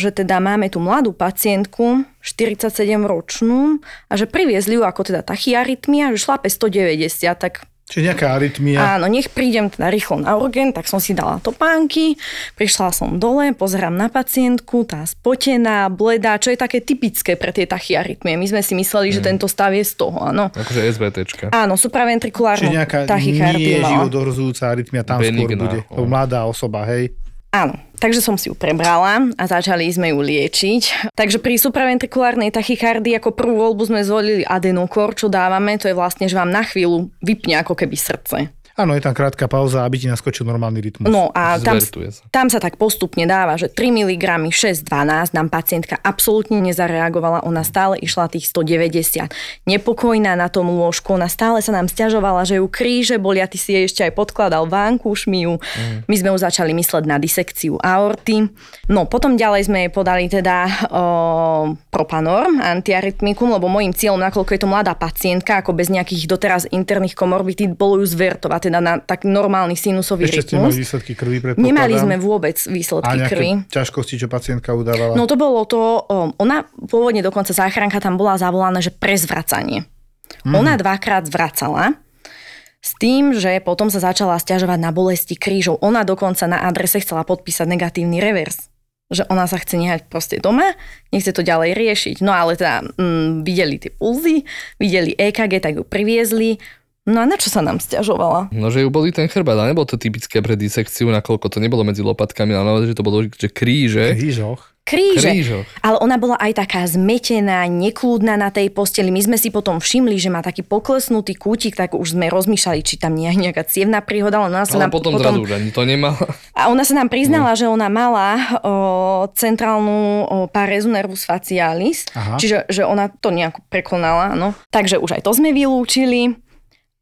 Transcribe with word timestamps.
že 0.00 0.08
teda 0.16 0.40
máme 0.40 0.72
tu 0.72 0.80
mladú 0.80 1.12
pacientku, 1.12 2.08
47 2.24 2.72
ročnú, 3.04 3.84
a 4.08 4.16
že 4.16 4.24
priviezli 4.24 4.80
ju 4.80 4.82
ako 4.84 5.12
teda 5.12 5.20
tachyarytmia, 5.28 6.16
že 6.16 6.24
šlape 6.24 6.48
190, 6.48 7.04
tak 7.36 7.68
Čiže 7.88 8.12
nejaká 8.12 8.36
arytmia. 8.36 9.00
Áno, 9.00 9.08
nech 9.08 9.32
prídem 9.32 9.72
teda 9.72 9.88
rýchlo 9.88 10.20
na 10.20 10.36
urgent, 10.36 10.76
tak 10.76 10.84
som 10.84 11.00
si 11.00 11.16
dala 11.16 11.40
topánky, 11.40 12.20
prišla 12.52 12.92
som 12.92 13.16
dole, 13.16 13.56
pozerám 13.56 13.96
na 13.96 14.12
pacientku, 14.12 14.84
tá 14.84 15.08
spotená, 15.08 15.88
bledá, 15.88 16.36
čo 16.36 16.52
je 16.52 16.60
také 16.60 16.84
typické 16.84 17.40
pre 17.40 17.48
tie 17.48 17.64
tachyarytmie. 17.64 18.36
My 18.36 18.44
sme 18.44 18.60
si 18.60 18.76
mysleli, 18.76 19.08
že 19.08 19.24
tento 19.24 19.48
stav 19.48 19.72
je 19.72 19.88
z 19.88 19.96
toho, 19.96 20.20
áno. 20.20 20.52
Akože 20.52 20.84
SVTčka. 20.84 21.48
Áno, 21.48 21.80
supraventrikulárnu 21.80 22.68
Čiže 22.68 22.76
nejaká 22.76 22.98
nie 23.08 23.80
životohrozujúca 23.80 24.68
arytmia 24.68 25.02
tam 25.02 25.24
skôr 25.24 25.32
Benigná, 25.32 25.64
bude. 25.64 25.78
no. 25.88 26.04
Mladá 26.04 26.44
osoba, 26.44 26.84
hej. 26.92 27.16
Áno, 27.48 27.80
takže 27.96 28.20
som 28.20 28.36
si 28.36 28.52
ju 28.52 28.54
prebrala 28.54 29.24
a 29.40 29.44
začali 29.48 29.88
sme 29.88 30.12
ju 30.12 30.20
liečiť. 30.20 31.12
Takže 31.16 31.40
pri 31.40 31.56
supraventrikulárnej 31.56 32.52
tachykardii 32.52 33.16
ako 33.16 33.32
prvú 33.32 33.56
voľbu 33.56 33.88
sme 33.88 34.04
zvolili 34.04 34.44
adenokor, 34.44 35.16
čo 35.16 35.32
dávame, 35.32 35.80
to 35.80 35.88
je 35.88 35.96
vlastne, 35.96 36.28
že 36.28 36.36
vám 36.36 36.52
na 36.52 36.60
chvíľu 36.60 37.08
vypne 37.24 37.56
ako 37.64 37.72
keby 37.72 37.96
srdce. 37.96 38.52
Áno, 38.78 38.94
je 38.94 39.02
tam 39.02 39.10
krátka 39.10 39.50
pauza, 39.50 39.82
aby 39.82 39.98
ti 39.98 40.06
naskočil 40.06 40.46
normálny 40.46 40.78
rytmus. 40.78 41.10
No 41.10 41.34
a 41.34 41.58
tam, 41.58 41.82
sa. 41.82 42.22
tam 42.30 42.46
sa 42.46 42.62
tak 42.62 42.78
postupne 42.78 43.26
dáva, 43.26 43.58
že 43.58 43.66
3 43.66 43.90
mg 43.90 44.54
6,12 44.54 45.34
nám 45.34 45.50
pacientka 45.50 45.98
absolútne 45.98 46.62
nezareagovala, 46.62 47.42
ona 47.42 47.66
stále 47.66 47.98
išla 47.98 48.30
tých 48.30 48.46
190. 48.46 49.34
Nepokojná 49.66 50.38
na 50.38 50.46
tom 50.46 50.70
lôžku, 50.70 51.10
ona 51.10 51.26
stále 51.26 51.58
sa 51.58 51.74
nám 51.74 51.90
stiažovala, 51.90 52.46
že 52.46 52.62
ju 52.62 52.70
kríže 52.70 53.18
bolia, 53.18 53.50
ty 53.50 53.58
si 53.58 53.74
jej 53.74 53.90
ešte 53.90 54.06
aj 54.06 54.14
podkladal 54.14 54.70
vankúšmi 54.70 55.50
ju. 55.50 55.58
My 56.06 56.14
sme 56.14 56.30
ju 56.30 56.38
začali 56.38 56.70
mysleť 56.70 57.02
na 57.02 57.18
disekciu 57.18 57.82
aorty. 57.82 58.46
No 58.86 59.10
potom 59.10 59.34
ďalej 59.34 59.66
sme 59.66 59.78
jej 59.84 59.90
podali 59.90 60.30
teda 60.30 60.86
o, 60.86 61.04
propanor, 61.90 62.46
antiarytmikum, 62.62 63.50
lebo 63.50 63.66
môjim 63.66 63.90
cieľom, 63.90 64.22
nakoľko 64.22 64.54
je 64.54 64.60
to 64.62 64.70
mladá 64.70 64.94
pacientka, 64.94 65.66
ako 65.66 65.74
bez 65.74 65.90
nejakých 65.90 66.30
doteraz 66.30 66.70
interných 66.70 67.18
komorbidít, 67.18 67.74
bolo 67.74 67.98
ju 67.98 68.06
zvertovať 68.06 68.67
teda 68.68 68.78
na 68.84 69.00
taký 69.00 69.32
normálny 69.32 69.74
sinusový 69.74 70.28
Ešte 70.28 70.44
ste 70.44 70.54
rytmus. 70.60 70.76
mali 70.76 70.84
výsledky 70.84 71.12
krvi. 71.16 71.36
Nemali 71.56 71.96
sme 71.96 72.20
vôbec 72.20 72.54
A 72.54 72.68
výsledky 72.68 73.16
nejaké 73.16 73.32
krvi. 73.32 73.50
ťažkosti, 73.72 74.14
čo 74.20 74.28
pacientka 74.28 74.76
udávala? 74.76 75.16
No 75.16 75.24
to 75.24 75.40
bolo 75.40 75.64
to, 75.64 76.04
um, 76.06 76.36
ona 76.36 76.68
pôvodne 76.68 77.24
dokonca 77.24 77.56
záchranka 77.56 77.98
tam 77.98 78.20
bola 78.20 78.36
zavolaná, 78.36 78.84
že 78.84 78.92
prezvracanie. 78.92 79.88
Mhm. 80.44 80.54
Ona 80.54 80.72
dvakrát 80.76 81.24
zvracala 81.24 81.96
s 82.78 82.94
tým, 83.00 83.34
že 83.34 83.58
potom 83.64 83.90
sa 83.90 83.98
začala 83.98 84.38
stiažovať 84.38 84.78
na 84.78 84.94
bolesti 84.94 85.34
krížov. 85.34 85.82
Ona 85.82 86.06
dokonca 86.06 86.46
na 86.46 86.62
adrese 86.68 87.02
chcela 87.02 87.26
podpísať 87.26 87.66
negatívny 87.66 88.22
revers 88.22 88.68
že 89.08 89.24
ona 89.32 89.48
sa 89.48 89.56
chce 89.56 89.80
nehať 89.80 90.00
proste 90.12 90.36
doma, 90.36 90.76
nechce 91.08 91.32
to 91.32 91.40
ďalej 91.40 91.72
riešiť. 91.72 92.16
No 92.20 92.36
ale 92.36 92.60
teda 92.60 92.84
mm, 92.84 93.40
videli 93.40 93.80
tie 93.80 93.88
pulzy, 93.88 94.44
videli 94.76 95.16
EKG, 95.16 95.52
tak 95.64 95.72
ju 95.80 95.84
priviezli. 95.84 96.60
No 97.08 97.18
a 97.20 97.26
na 97.26 97.40
čo 97.40 97.48
sa 97.48 97.64
nám 97.64 97.80
stiažovala? 97.80 98.52
No, 98.52 98.68
že 98.68 98.84
ju 98.84 98.92
boli 98.92 99.08
ten 99.08 99.24
chrbát, 99.26 99.56
ale 99.56 99.72
nebolo 99.72 99.88
to 99.88 99.96
typické 99.96 100.44
pre 100.44 100.54
disekciu, 100.54 101.08
nakoľko 101.08 101.48
to 101.48 101.58
nebolo 101.58 101.80
medzi 101.80 102.04
lopatkami, 102.04 102.52
ale 102.52 102.68
naozaj, 102.68 102.92
že 102.92 102.98
to 103.00 103.06
bolo, 103.06 103.24
že 103.24 103.48
kríže. 103.48 104.12
Krížoch. 104.12 104.76
Kríže. 104.84 105.28
Krížoch. 105.28 105.68
Ale 105.84 106.00
ona 106.00 106.16
bola 106.16 106.40
aj 106.40 106.64
taká 106.64 106.80
zmetená, 106.84 107.68
neklúdna 107.68 108.40
na 108.40 108.48
tej 108.48 108.72
posteli. 108.72 109.12
My 109.12 109.20
sme 109.20 109.36
si 109.36 109.52
potom 109.52 109.84
všimli, 109.84 110.16
že 110.16 110.32
má 110.32 110.40
taký 110.40 110.64
poklesnutý 110.64 111.36
kútik, 111.36 111.76
tak 111.76 111.92
už 111.92 112.16
sme 112.16 112.32
rozmýšľali, 112.32 112.80
či 112.80 112.96
tam 112.96 113.12
nie 113.12 113.28
je 113.28 113.36
nejaká 113.36 113.68
cievna 113.68 114.00
príhoda. 114.00 114.40
Ale 114.40 114.48
ona 114.48 114.64
sa 114.64 114.80
Ale 114.80 114.88
nám 114.88 114.92
potom, 114.96 115.20
zrazu 115.20 115.44
už 115.44 115.60
ani 115.60 115.76
to 115.76 115.84
nemala. 115.84 116.16
A 116.56 116.72
ona 116.72 116.88
sa 116.88 116.96
nám 116.96 117.12
priznala, 117.12 117.52
No. 117.52 117.58
že 117.60 117.68
ona 117.68 117.92
mala 117.92 118.28
o, 118.64 118.74
centrálnu 119.36 120.24
o, 120.24 120.36
parezu 120.48 120.88
nervus 120.88 121.28
facialis, 121.28 122.08
Aha. 122.16 122.40
čiže 122.40 122.64
že 122.72 122.88
ona 122.88 123.12
to 123.12 123.28
nejako 123.28 123.60
prekonala. 123.68 124.32
No. 124.32 124.56
Takže 124.72 124.96
už 124.96 125.20
aj 125.20 125.22
to 125.28 125.36
sme 125.36 125.52
vylúčili. 125.52 126.47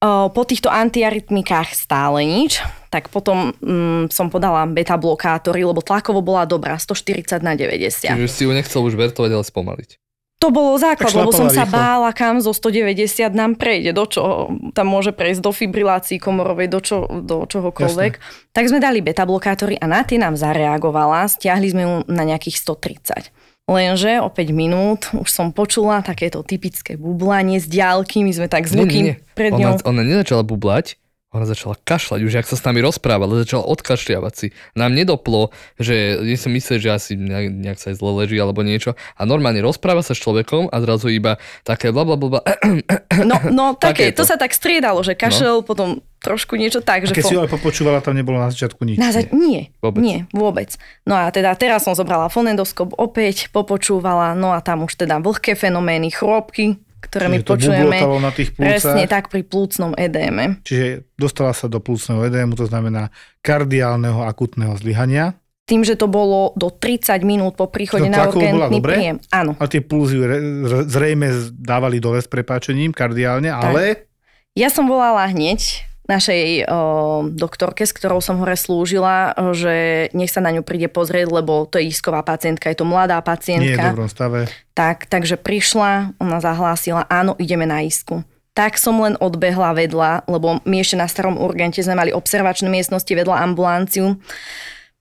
Po 0.05 0.43
týchto 0.45 0.69
antiarytmikách 0.69 1.73
stále 1.73 2.21
nič, 2.29 2.61
tak 2.93 3.09
potom 3.09 3.57
mm, 3.57 4.13
som 4.13 4.29
podala 4.29 4.69
beta 4.69 5.01
blokátory, 5.01 5.65
lebo 5.65 5.81
tlakovo 5.81 6.21
bola 6.21 6.45
dobrá, 6.45 6.77
140 6.77 7.41
na 7.41 7.57
90. 7.57 8.13
Čiže 8.13 8.29
si 8.29 8.45
ju 8.45 8.53
nechcel 8.53 8.85
už 8.85 8.93
vertovať, 8.93 9.31
ale 9.33 9.45
spomaliť. 9.45 9.91
To 10.37 10.53
bolo 10.53 10.77
základ, 10.77 11.17
lebo 11.17 11.33
som 11.33 11.49
sa 11.49 11.65
rýchlo. 11.65 11.81
bála, 11.81 12.11
kam 12.13 12.45
zo 12.45 12.53
190 12.53 13.33
nám 13.33 13.57
prejde, 13.57 13.97
do 13.97 14.05
čo 14.05 14.53
tam 14.77 14.93
môže 14.93 15.17
prejsť, 15.17 15.41
do 15.41 15.49
fibrilácií 15.49 16.21
komorovej, 16.21 16.69
do, 16.69 16.81
čo, 16.85 16.97
do 17.25 17.49
čohokoľvek. 17.49 18.13
Jasne. 18.21 18.53
Tak 18.53 18.65
sme 18.69 18.77
dali 18.85 19.01
beta 19.01 19.25
blokátory 19.25 19.81
a 19.81 19.89
na 19.89 20.05
tie 20.05 20.21
nám 20.21 20.37
zareagovala, 20.37 21.25
stiahli 21.33 21.73
sme 21.73 21.83
ju 21.89 21.95
na 22.13 22.29
nejakých 22.29 22.61
130. 22.69 23.33
Lenže 23.67 24.23
o 24.23 24.31
5 24.31 24.55
minút 24.55 25.11
už 25.11 25.27
som 25.27 25.51
počula 25.51 25.99
takéto 25.99 26.47
typické 26.47 26.95
bublanie 26.95 27.59
z 27.59 27.67
diálky, 27.67 28.23
my 28.23 28.31
sme 28.31 28.47
tak 28.47 28.71
zvuky 28.71 29.19
pred 29.35 29.51
ona, 29.51 29.75
ňou. 29.75 29.83
ona 29.83 30.03
nezačala 30.07 30.47
bublať, 30.47 30.95
ona 31.37 31.47
začala 31.47 31.77
kašľať, 31.79 32.21
už 32.25 32.35
ak 32.41 32.47
sa 32.49 32.57
s 32.57 32.65
nami 32.65 32.81
rozprávala, 32.81 33.45
začala 33.45 33.69
odkašľavať 33.69 34.33
si. 34.35 34.47
Nám 34.73 34.97
nedoplo, 34.97 35.53
že 35.77 36.19
nie 36.25 36.41
som 36.41 36.51
myslel, 36.51 36.81
že 36.81 36.91
asi 36.91 37.13
nejak, 37.15 37.47
nejak 37.53 37.79
sa 37.79 37.93
aj 37.93 38.01
zle 38.01 38.11
leží 38.25 38.37
alebo 38.41 38.65
niečo. 38.65 38.97
A 39.15 39.29
normálne 39.29 39.61
rozpráva 39.61 40.01
sa 40.01 40.17
s 40.17 40.21
človekom 40.21 40.73
a 40.73 40.77
zrazu 40.81 41.13
iba 41.13 41.37
také 41.63 41.93
bla 41.93 42.09
bla 42.09 42.17
bla. 42.17 42.41
No, 43.23 43.37
no 43.53 43.65
také, 43.79 44.11
Takéto. 44.11 44.25
to 44.25 44.25
sa 44.25 44.41
tak 44.41 44.57
striedalo, 44.57 45.05
že 45.05 45.13
kašel, 45.13 45.61
no. 45.61 45.67
potom 45.67 45.89
trošku 46.25 46.57
niečo 46.59 46.83
tak. 46.83 47.05
A 47.05 47.13
Že 47.13 47.15
keď 47.15 47.25
fo- 47.25 47.31
si 47.31 47.37
ho 47.39 47.45
aj 47.47 47.53
popočúvala, 47.53 48.03
tam 48.03 48.17
nebolo 48.19 48.41
na 48.41 48.51
začiatku 48.51 48.83
nič. 48.83 48.97
Na 48.99 49.15
za- 49.15 49.29
nie, 49.31 49.71
Vôbec. 49.79 50.01
nie, 50.03 50.19
vôbec. 50.35 50.75
No 51.07 51.15
a 51.15 51.31
teda 51.31 51.55
teraz 51.55 51.87
som 51.87 51.95
zobrala 51.95 52.27
fonendoskop 52.33 52.97
opäť, 52.99 53.53
popočúvala, 53.55 54.35
no 54.35 54.51
a 54.51 54.59
tam 54.59 54.83
už 54.89 54.99
teda 54.99 55.23
vlhké 55.23 55.55
fenomény, 55.55 56.11
chrópky, 56.11 56.81
ktoré 57.07 57.31
my 57.31 57.39
Čiže 57.39 57.47
to 57.47 57.53
počujeme. 57.55 57.97
na 58.21 58.31
tých 58.31 58.51
plúcach. 58.53 58.71
Presne 58.83 59.03
tak 59.07 59.31
pri 59.31 59.43
plúcnom 59.43 59.95
edéme. 59.95 60.59
Čiže 60.63 61.07
dostala 61.15 61.55
sa 61.55 61.67
do 61.67 61.79
plúcneho 61.79 62.21
edému, 62.23 62.53
to 62.53 62.67
znamená 62.67 63.09
kardiálneho 63.41 64.27
akutného 64.27 64.75
zlyhania. 64.77 65.39
Tým, 65.67 65.83
že 65.83 65.99
to 65.99 66.07
bolo 66.07 66.55
do 66.55 66.71
30 66.71 67.27
minút 67.27 67.59
po 67.59 67.67
príchode 67.67 68.07
To 68.07 68.15
na 68.15 68.31
urgentný 68.31 68.79
príjem. 68.79 69.17
Áno. 69.35 69.59
A 69.59 69.67
tie 69.67 69.83
pulzy 69.83 70.23
re- 70.23 70.39
re- 70.63 70.87
zrejme 70.87 71.27
dávali 71.51 71.99
dole 71.99 72.23
s 72.23 72.31
prepáčením 72.31 72.95
kardiálne, 72.95 73.51
ale 73.51 74.07
Ja 74.55 74.71
som 74.71 74.87
volala 74.87 75.27
hneď 75.27 75.83
našej 76.07 76.67
o, 76.67 77.27
doktorke, 77.29 77.83
s 77.83 77.93
ktorou 77.95 78.23
som 78.23 78.39
hore 78.39 78.55
slúžila, 78.55 79.35
že 79.55 80.07
nech 80.15 80.31
sa 80.31 80.39
na 80.43 80.55
ňu 80.55 80.63
príde 80.63 80.87
pozrieť, 80.87 81.27
lebo 81.31 81.67
to 81.67 81.83
je 81.83 81.91
isková 81.91 82.23
pacientka, 82.23 82.71
je 82.71 82.79
to 82.79 82.87
mladá 82.87 83.19
nie 83.19 83.23
je 83.23 83.27
v 83.27 83.31
pacientka. 83.31 83.83
dobrom 83.91 84.11
stave. 84.11 84.41
Tak, 84.73 85.11
takže 85.11 85.37
prišla, 85.39 86.17
ona 86.23 86.39
zahlásila, 86.39 87.05
áno, 87.11 87.35
ideme 87.37 87.67
na 87.67 87.83
isku. 87.83 88.23
Tak 88.57 88.81
som 88.81 88.97
len 89.05 89.21
odbehla 89.21 89.77
vedľa, 89.77 90.25
lebo 90.33 90.65
my 90.65 90.77
ešte 90.81 90.97
na 90.97 91.11
starom 91.11 91.37
urgente 91.37 91.85
sme 91.85 91.99
mali 91.99 92.11
observačné 92.15 92.73
miestnosti 92.73 93.13
vedľa 93.13 93.45
ambulanciu 93.45 94.17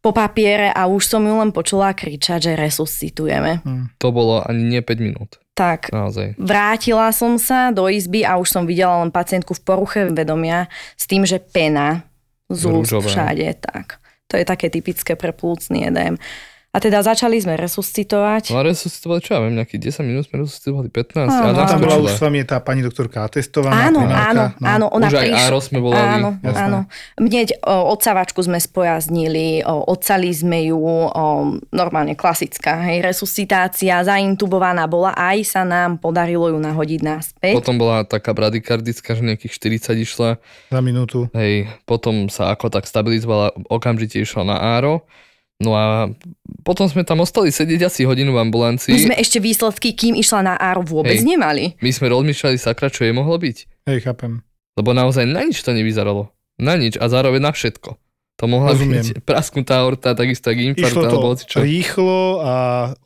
po 0.05 0.13
papiere 0.13 0.69
a 0.69 0.85
už 0.85 1.01
som 1.07 1.25
ju 1.25 1.33
len 1.41 1.49
počula 1.49 1.89
kričať, 1.97 2.51
že 2.51 2.53
resuscitujeme. 2.53 3.65
To 3.97 4.13
bolo 4.13 4.45
ani 4.45 4.61
nie 4.61 4.81
5 4.85 5.01
minút. 5.01 5.41
Tak 5.55 5.87
Naozaj. 5.95 6.35
vrátila 6.35 7.15
som 7.15 7.39
sa 7.39 7.71
do 7.71 7.87
izby 7.87 8.27
a 8.27 8.35
už 8.35 8.51
som 8.51 8.67
videla 8.67 8.99
len 8.99 9.07
pacientku 9.07 9.55
v 9.55 9.63
poruche 9.63 10.03
vedomia 10.11 10.67
s 10.99 11.07
tým, 11.07 11.23
že 11.23 11.39
pena 11.39 12.03
z 12.51 12.67
úst 12.67 12.91
všade. 12.91 13.63
Tak. 13.63 14.03
To 14.27 14.35
je 14.35 14.43
také 14.43 14.67
typické 14.67 15.15
pre 15.15 15.31
plúcný 15.31 15.87
edém. 15.87 16.19
A 16.75 16.83
teda 16.83 16.99
začali 16.99 17.39
sme 17.39 17.55
resuscitovať. 17.55 18.51
No 18.51 18.59
a 18.59 18.67
resuscitovali, 18.67 19.23
čo 19.23 19.31
ja 19.31 19.39
viem, 19.47 19.55
nejakých 19.55 19.95
10 19.95 20.11
minút 20.11 20.27
sme 20.27 20.43
resuscitovali 20.43 20.91
15 20.91 21.23
Áno. 21.23 21.55
a 21.55 21.71
tam 21.71 21.79
bola 21.79 22.03
už 22.03 22.11
s 22.11 22.19
vami 22.19 22.43
tá 22.43 22.59
pani 22.59 22.83
doktorka 22.83 23.23
atestovaná. 23.23 23.87
Áno, 23.87 24.03
primárka, 24.03 24.27
áno, 24.27 24.43
no. 24.59 24.67
áno, 24.67 24.85
ona 24.91 25.07
Už 25.07 25.15
aj. 25.15 25.29
Áro 25.47 25.59
sme 25.63 25.79
volali. 25.79 26.19
Áno, 26.19 26.29
Jasné. 26.43 26.59
áno. 26.67 26.79
Hneď 27.15 27.47
o, 27.63 27.95
odsavačku 27.95 28.43
sme 28.43 28.59
spojaznili, 28.59 29.63
o, 29.63 29.87
odsali 29.87 30.35
sme 30.35 30.67
ju, 30.67 30.83
o, 30.83 31.07
normálne 31.71 32.19
klasická, 32.19 32.83
hej, 32.91 33.07
resuscitácia, 33.07 34.03
zaintubovaná 34.03 34.83
bola, 34.91 35.15
aj 35.15 35.47
sa 35.47 35.63
nám 35.63 35.95
podarilo 36.03 36.51
ju 36.51 36.59
nahodiť 36.59 36.99
naspäť. 36.99 37.55
Potom 37.55 37.79
bola 37.79 38.03
taká 38.03 38.35
bradykardická, 38.35 39.15
že 39.15 39.23
nejakých 39.23 39.79
40 39.79 39.95
išla. 40.03 40.29
Za 40.75 40.81
minútu. 40.83 41.31
Hej, 41.31 41.71
potom 41.87 42.27
sa 42.27 42.51
ako 42.51 42.67
tak 42.67 42.83
stabilizovala, 42.83 43.55
okamžite 43.71 44.19
išla 44.19 44.43
na 44.43 44.59
áro. 44.59 45.07
No 45.55 45.71
a 45.71 46.11
potom 46.67 46.83
sme 46.91 47.07
tam 47.07 47.23
ostali 47.23 47.47
sedieť 47.47 47.87
asi 47.87 48.03
hodinu 48.03 48.35
v 48.35 48.43
ambulancii. 48.43 48.91
My 48.91 49.01
sme 49.11 49.15
ešte 49.15 49.39
výsledky, 49.39 49.95
kým 49.95 50.19
išla 50.19 50.43
na 50.43 50.53
áro, 50.59 50.83
vôbec 50.83 51.15
Hej. 51.15 51.23
nemali. 51.23 51.79
My 51.79 51.91
sme 51.95 52.11
rozmýšľali 52.11 52.59
sakra, 52.59 52.91
čo 52.91 53.07
je 53.07 53.15
mohlo 53.15 53.39
byť. 53.39 53.87
Hej, 53.87 54.03
chápem. 54.03 54.43
Lebo 54.75 54.91
naozaj 54.91 55.23
na 55.23 55.47
nič 55.47 55.63
to 55.63 55.71
nevyzeralo. 55.71 56.35
Na 56.59 56.75
nič 56.75 56.99
a 56.99 57.07
zároveň 57.07 57.39
na 57.39 57.51
všetko. 57.55 57.95
To 58.35 58.51
mohla 58.51 58.75
Rozumiem. 58.75 58.99
byť 58.99 59.23
prasknutá 59.23 59.79
aorta, 59.79 60.11
takisto 60.11 60.51
jak 60.51 60.75
infarkt 60.75 60.91
Išlo 60.91 61.07
to 61.07 61.17
alebo 61.23 61.29
čo. 61.39 61.63
rýchlo 61.63 62.43
a 62.43 62.53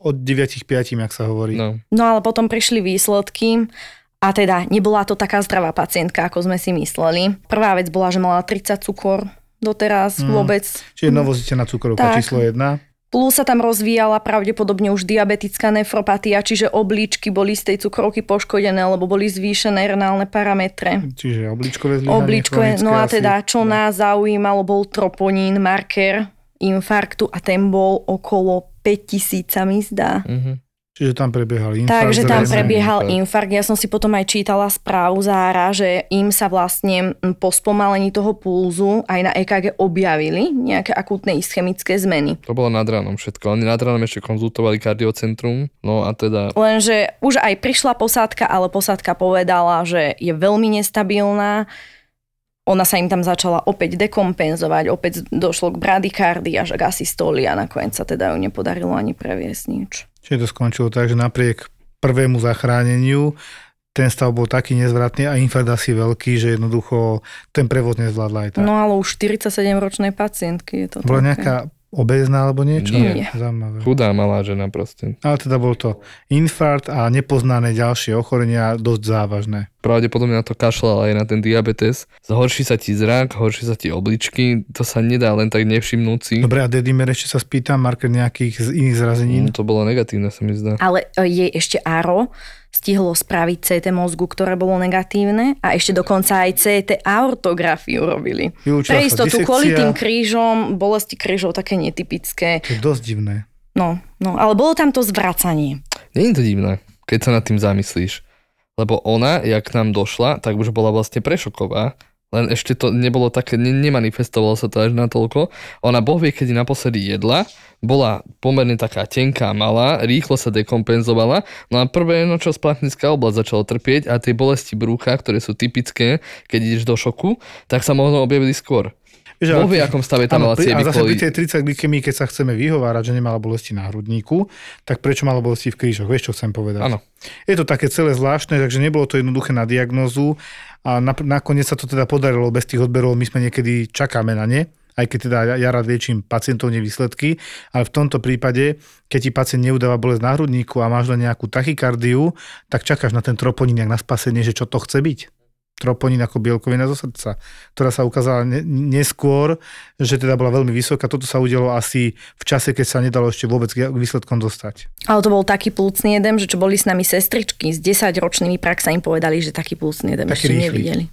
od 0.02 0.26
9 0.26 0.58
k 0.58 0.64
5, 0.66 0.98
jak 0.98 1.14
sa 1.14 1.30
hovorí. 1.30 1.54
No. 1.54 1.78
No 1.94 2.02
ale 2.02 2.18
potom 2.18 2.50
prišli 2.50 2.82
výsledky 2.82 3.70
a 4.18 4.34
teda 4.34 4.66
nebola 4.74 5.06
to 5.06 5.14
taká 5.14 5.38
zdravá 5.46 5.70
pacientka, 5.70 6.26
ako 6.26 6.50
sme 6.50 6.58
si 6.58 6.74
mysleli. 6.74 7.38
Prvá 7.46 7.78
vec 7.78 7.94
bola, 7.94 8.10
že 8.10 8.18
mala 8.18 8.42
30 8.42 8.82
cukor 8.82 9.30
doteraz 9.60 10.18
Mm. 10.18 10.28
vôbec. 10.30 10.64
Čiže 10.92 11.12
novoziteľná 11.12 11.64
cukrovka 11.64 12.02
Tak. 12.02 12.16
číslo 12.18 12.40
1. 12.40 12.80
Plus 13.08 13.34
sa 13.34 13.42
tam 13.42 13.58
rozvíjala 13.58 14.18
pravdepodobne 14.18 14.88
už 14.88 15.02
diabetická 15.02 15.68
nefropatia, 15.68 16.38
čiže 16.40 16.70
obličky 16.70 17.28
boli 17.28 17.52
z 17.52 17.66
tej 17.66 17.76
cukrovky 17.80 18.22
poškodené, 18.22 18.78
lebo 18.86 19.04
boli 19.04 19.26
zvýšené 19.26 19.82
renálne 19.84 20.24
parametre. 20.24 21.10
Čiže 21.12 21.50
obličkové 21.50 21.98
zlyhanie. 21.98 22.16
Obličkové, 22.16 22.66
no 22.78 22.94
a 22.94 23.04
chronické 23.04 23.14
teda, 23.18 23.32
asi. 23.36 23.46
čo 23.48 23.60
No. 23.60 23.74
nás 23.74 23.98
zaujímalo, 23.98 24.62
bol 24.62 24.86
troponín, 24.86 25.58
marker 25.58 26.30
infarktu 26.60 27.26
a 27.26 27.42
ten 27.42 27.66
bol 27.68 27.98
okolo 28.06 28.70
5000 28.80 29.50
sa 29.50 29.66
mi 29.66 29.82
zdá. 29.82 30.22
Mhm. 30.22 30.69
Čiže 31.00 31.16
tam 31.16 31.32
prebiehal 31.32 31.80
infarkt. 31.80 31.96
Takže 32.12 32.22
tam 32.28 32.44
prebiehal 32.44 33.08
Infarkt. 33.08 33.16
infarkt. 33.24 33.52
Ja 33.56 33.64
som 33.64 33.72
si 33.72 33.88
potom 33.88 34.12
aj 34.12 34.28
čítala 34.28 34.68
správu 34.68 35.24
zára, 35.24 35.72
že 35.72 36.04
im 36.12 36.28
sa 36.28 36.52
vlastne 36.52 37.16
po 37.40 37.48
spomalení 37.48 38.12
toho 38.12 38.36
pulzu 38.36 39.00
aj 39.08 39.20
na 39.24 39.32
EKG 39.32 39.80
objavili 39.80 40.52
nejaké 40.52 40.92
akútne 40.92 41.32
ischemické 41.40 41.96
zmeny. 41.96 42.36
To 42.44 42.52
bolo 42.52 42.68
nad 42.68 42.84
ránom 42.84 43.16
všetko. 43.16 43.56
Oni 43.56 43.64
nad 43.64 43.80
ránom 43.80 44.04
ešte 44.04 44.20
konzultovali 44.20 44.76
kardiocentrum. 44.76 45.72
No 45.80 46.04
a 46.04 46.12
teda 46.12 46.52
Lenže 46.52 47.16
už 47.24 47.40
aj 47.40 47.64
prišla 47.64 47.96
posádka, 47.96 48.44
ale 48.44 48.68
posádka 48.68 49.16
povedala, 49.16 49.80
že 49.88 50.20
je 50.20 50.36
veľmi 50.36 50.68
nestabilná. 50.76 51.64
Ona 52.68 52.84
sa 52.84 53.00
im 53.00 53.08
tam 53.08 53.24
začala 53.24 53.64
opäť 53.64 53.96
dekompenzovať, 53.96 54.92
opäť 54.92 55.24
došlo 55.32 55.72
k 55.72 55.80
bradykardii 55.80 56.60
až 56.60 56.76
k 56.76 56.92
asystolii 56.92 57.48
a 57.48 57.56
nakoniec 57.56 57.96
sa 57.96 58.04
teda 58.04 58.36
ju 58.36 58.36
nepodarilo 58.36 58.92
ani 58.92 59.16
previesť 59.16 59.64
nič. 59.72 60.09
Čiže 60.20 60.44
to 60.44 60.46
skončilo 60.46 60.88
tak, 60.92 61.08
že 61.08 61.16
napriek 61.16 61.68
prvému 62.00 62.40
zachráneniu 62.40 63.36
ten 63.90 64.06
stav 64.06 64.30
bol 64.30 64.46
taký 64.46 64.78
nezvratný 64.78 65.26
a 65.26 65.34
infarkt 65.34 65.66
asi 65.66 65.90
veľký, 65.90 66.38
že 66.38 66.54
jednoducho 66.54 67.26
ten 67.50 67.66
prevod 67.66 67.98
nezvládla 67.98 68.38
aj 68.46 68.50
tak. 68.54 68.62
No 68.62 68.78
ale 68.78 68.94
už 68.94 69.18
47-ročnej 69.18 70.14
pacientky 70.14 70.86
je 70.86 70.88
to 70.94 70.98
Bola 71.02 71.18
také. 71.18 71.26
nejaká 71.26 71.54
obezná 71.90 72.46
alebo 72.46 72.62
niečo? 72.62 72.94
Nie. 72.94 73.26
Zaujímavé. 73.34 73.82
chudá 73.82 74.14
malá 74.14 74.46
žena 74.46 74.70
proste. 74.70 75.18
Ale 75.26 75.36
teda 75.42 75.58
bol 75.58 75.74
to 75.74 75.98
infarkt 76.30 76.86
a 76.86 77.10
nepoznané 77.10 77.74
ďalšie 77.74 78.14
ochorenia 78.14 78.78
dosť 78.78 79.02
závažné. 79.02 79.60
Pravdepodobne 79.82 80.38
na 80.38 80.44
to 80.46 80.54
kašľal 80.54 81.10
aj 81.10 81.12
na 81.16 81.24
ten 81.24 81.40
diabetes. 81.42 82.04
Zhorší 82.22 82.62
sa 82.68 82.76
ti 82.76 82.92
zrak, 82.92 83.34
horší 83.34 83.64
sa 83.64 83.74
ti 83.74 83.88
obličky, 83.88 84.62
to 84.70 84.84
sa 84.84 85.00
nedá 85.00 85.32
len 85.32 85.48
tak 85.48 85.64
nevšimnúť 85.66 86.20
si. 86.20 86.36
Dobre, 86.44 86.62
a 86.62 86.68
Dedimer 86.68 87.08
ešte 87.08 87.32
sa 87.32 87.40
spýtam, 87.40 87.80
marker 87.80 88.12
nejakých 88.12 88.54
z 88.60 88.68
iných 88.76 88.96
zrazenín? 88.96 89.44
Mm, 89.48 89.56
to 89.56 89.64
bolo 89.64 89.82
negatívne, 89.88 90.28
sa 90.28 90.44
mi 90.44 90.52
zdá. 90.52 90.76
Ale 90.78 91.08
e, 91.16 91.24
jej 91.26 91.50
ešte 91.50 91.80
ARO 91.80 92.28
stihlo 92.70 93.12
spraviť 93.12 93.58
CT 93.60 93.86
mozgu, 93.92 94.24
ktoré 94.30 94.54
bolo 94.56 94.78
negatívne 94.80 95.58
a 95.60 95.76
ešte 95.76 95.92
dokonca 95.92 96.48
aj 96.48 96.50
CT 96.56 96.90
aortografiu 97.04 98.06
robili. 98.06 98.54
Vylúčila 98.64 98.96
Pre 98.96 99.00
istotu, 99.04 99.36
disekcia. 99.36 99.46
kvôli 99.46 99.66
tým 99.74 99.90
krížom, 99.92 100.80
bolesti 100.80 101.18
krížov 101.18 101.52
také 101.52 101.76
netypické. 101.76 102.64
To 102.64 102.72
je 102.72 102.80
dosť 102.80 103.02
divné. 103.04 103.50
No, 103.74 104.00
no, 104.18 104.38
ale 104.38 104.56
bolo 104.56 104.74
tam 104.74 104.90
to 104.90 105.02
zvracanie. 105.04 105.82
Nie 106.16 106.32
je 106.32 106.36
to 106.38 106.42
divné, 106.42 106.72
keď 107.06 107.18
sa 107.26 107.30
nad 107.36 107.44
tým 107.46 107.58
zamyslíš. 107.60 108.26
Lebo 108.78 108.96
ona, 109.04 109.44
jak 109.44 109.68
k 109.68 109.76
nám 109.76 109.92
došla, 109.92 110.40
tak 110.40 110.56
už 110.56 110.72
bola 110.72 110.88
vlastne 110.88 111.20
prešoková, 111.20 112.00
len 112.30 112.46
ešte 112.50 112.78
to 112.78 112.94
nebolo 112.94 113.28
také, 113.28 113.58
ne, 113.58 113.74
nemanifestovalo 113.74 114.54
sa 114.54 114.70
to 114.70 114.86
až 114.86 114.94
natoľko. 114.94 115.50
Ona 115.82 115.98
boh 115.98 116.18
vie, 116.22 116.30
kedy 116.30 116.54
naposledy 116.54 117.02
jedla, 117.02 117.46
bola 117.82 118.22
pomerne 118.38 118.78
taká 118.78 119.08
tenká, 119.08 119.50
malá, 119.50 120.04
rýchlo 120.06 120.38
sa 120.38 120.54
dekompenzovala, 120.54 121.42
no 121.72 121.76
a 121.82 121.84
prvé, 121.90 122.28
no 122.28 122.38
čo 122.38 122.54
splatnická 122.54 123.10
oblasť 123.10 123.36
začala 123.42 123.64
trpieť 123.66 124.06
a 124.06 124.22
tie 124.22 124.36
bolesti 124.36 124.78
brúcha, 124.78 125.16
ktoré 125.18 125.42
sú 125.42 125.58
typické, 125.58 126.22
keď 126.46 126.60
ideš 126.60 126.84
do 126.86 126.94
šoku, 126.94 127.40
tak 127.66 127.82
sa 127.82 127.96
možno 127.96 128.22
objavili 128.22 128.54
skôr. 128.54 128.94
Boh 129.40 129.64
ale- 129.64 129.72
vie, 129.72 129.80
akom 129.80 130.04
stave 130.04 130.28
tam 130.28 130.44
mala 130.44 130.52
pri, 130.52 130.68
a 130.68 130.76
cievy 130.76 130.82
zase 130.84 131.00
pri 131.00 131.16
kvôli... 131.16 131.16
tej 131.16 131.64
30 131.64 131.64
glykemii, 131.64 132.00
keď 132.04 132.14
sa 132.14 132.24
chceme 132.28 132.52
vyhovárať, 132.52 133.08
že 133.08 133.12
nemala 133.16 133.40
bolesti 133.40 133.72
na 133.72 133.88
hrudníku, 133.88 134.52
tak 134.84 135.00
prečo 135.00 135.24
mala 135.24 135.40
bolesti 135.40 135.72
v 135.72 135.80
krížoch? 135.80 136.04
Vieš, 136.04 136.28
čo 136.28 136.32
chcem 136.36 136.52
povedať? 136.52 136.84
Áno. 136.84 137.00
Je 137.48 137.56
to 137.56 137.64
také 137.64 137.88
celé 137.88 138.12
zvláštne, 138.12 138.60
takže 138.60 138.76
nebolo 138.84 139.08
to 139.08 139.16
jednoduché 139.16 139.56
na 139.56 139.64
diagnózu 139.64 140.36
a 140.80 141.00
na, 141.00 141.12
nakoniec 141.12 141.68
sa 141.68 141.76
to 141.76 141.84
teda 141.84 142.08
podarilo 142.08 142.48
bez 142.48 142.64
tých 142.64 142.80
odberov. 142.80 143.16
My 143.16 143.28
sme 143.28 143.44
niekedy 143.48 143.92
čakáme 143.92 144.32
na 144.32 144.48
ne, 144.48 144.60
aj 144.96 145.06
keď 145.08 145.18
teda 145.28 145.38
ja, 145.52 145.54
ja 145.56 145.70
rád 145.72 145.88
liečím 145.88 146.24
pacientov 146.24 146.72
nevýsledky, 146.72 147.36
ale 147.72 147.84
v 147.88 147.92
tomto 147.92 148.20
prípade, 148.20 148.80
keď 149.08 149.20
ti 149.20 149.30
pacient 149.32 149.62
neudáva 149.64 150.00
bolesť 150.00 150.22
na 150.24 150.32
hrudníku 150.36 150.80
a 150.80 150.92
máš 150.92 151.12
len 151.12 151.24
nejakú 151.24 151.48
tachykardiu, 151.48 152.32
tak 152.68 152.84
čakáš 152.84 153.16
na 153.16 153.24
ten 153.24 153.36
troponín, 153.36 153.80
na 153.84 153.96
spasenie, 153.96 154.44
že 154.44 154.56
čo 154.56 154.68
to 154.68 154.80
chce 154.80 155.00
byť 155.00 155.39
troponín 155.80 156.20
ako 156.20 156.36
bielkovina 156.36 156.84
zo 156.84 156.92
srdca, 156.92 157.40
ktorá 157.72 157.88
sa 157.88 158.04
ukázala 158.04 158.44
ne- 158.44 158.60
neskôr, 158.62 159.56
že 159.96 160.14
teda 160.14 160.36
bola 160.36 160.52
veľmi 160.52 160.68
vysoká. 160.70 161.08
Toto 161.08 161.24
sa 161.24 161.40
udialo 161.40 161.72
asi 161.72 162.12
v 162.12 162.44
čase, 162.44 162.70
keď 162.70 162.84
sa 162.86 163.00
nedalo 163.00 163.32
ešte 163.32 163.48
vôbec 163.48 163.72
k 163.72 163.88
výsledkom 163.88 164.36
dostať. 164.36 164.92
Ale 165.08 165.24
to 165.24 165.32
bol 165.32 165.40
taký 165.40 165.72
plúcný 165.72 166.20
jedem, 166.20 166.36
že 166.36 166.44
čo 166.44 166.60
boli 166.60 166.76
s 166.76 166.84
nami 166.84 167.00
sestričky 167.00 167.72
s 167.72 167.80
10-ročnými 167.80 168.60
prax 168.60 168.84
sa 168.84 168.92
im 168.92 169.00
povedali, 169.00 169.40
že 169.40 169.50
taký 169.50 169.74
plúcný 169.74 170.12
jedem 170.14 170.28
Taký 170.28 170.36
ešte 170.36 170.48
rýchly. 170.52 170.64
nevideli. 170.68 171.04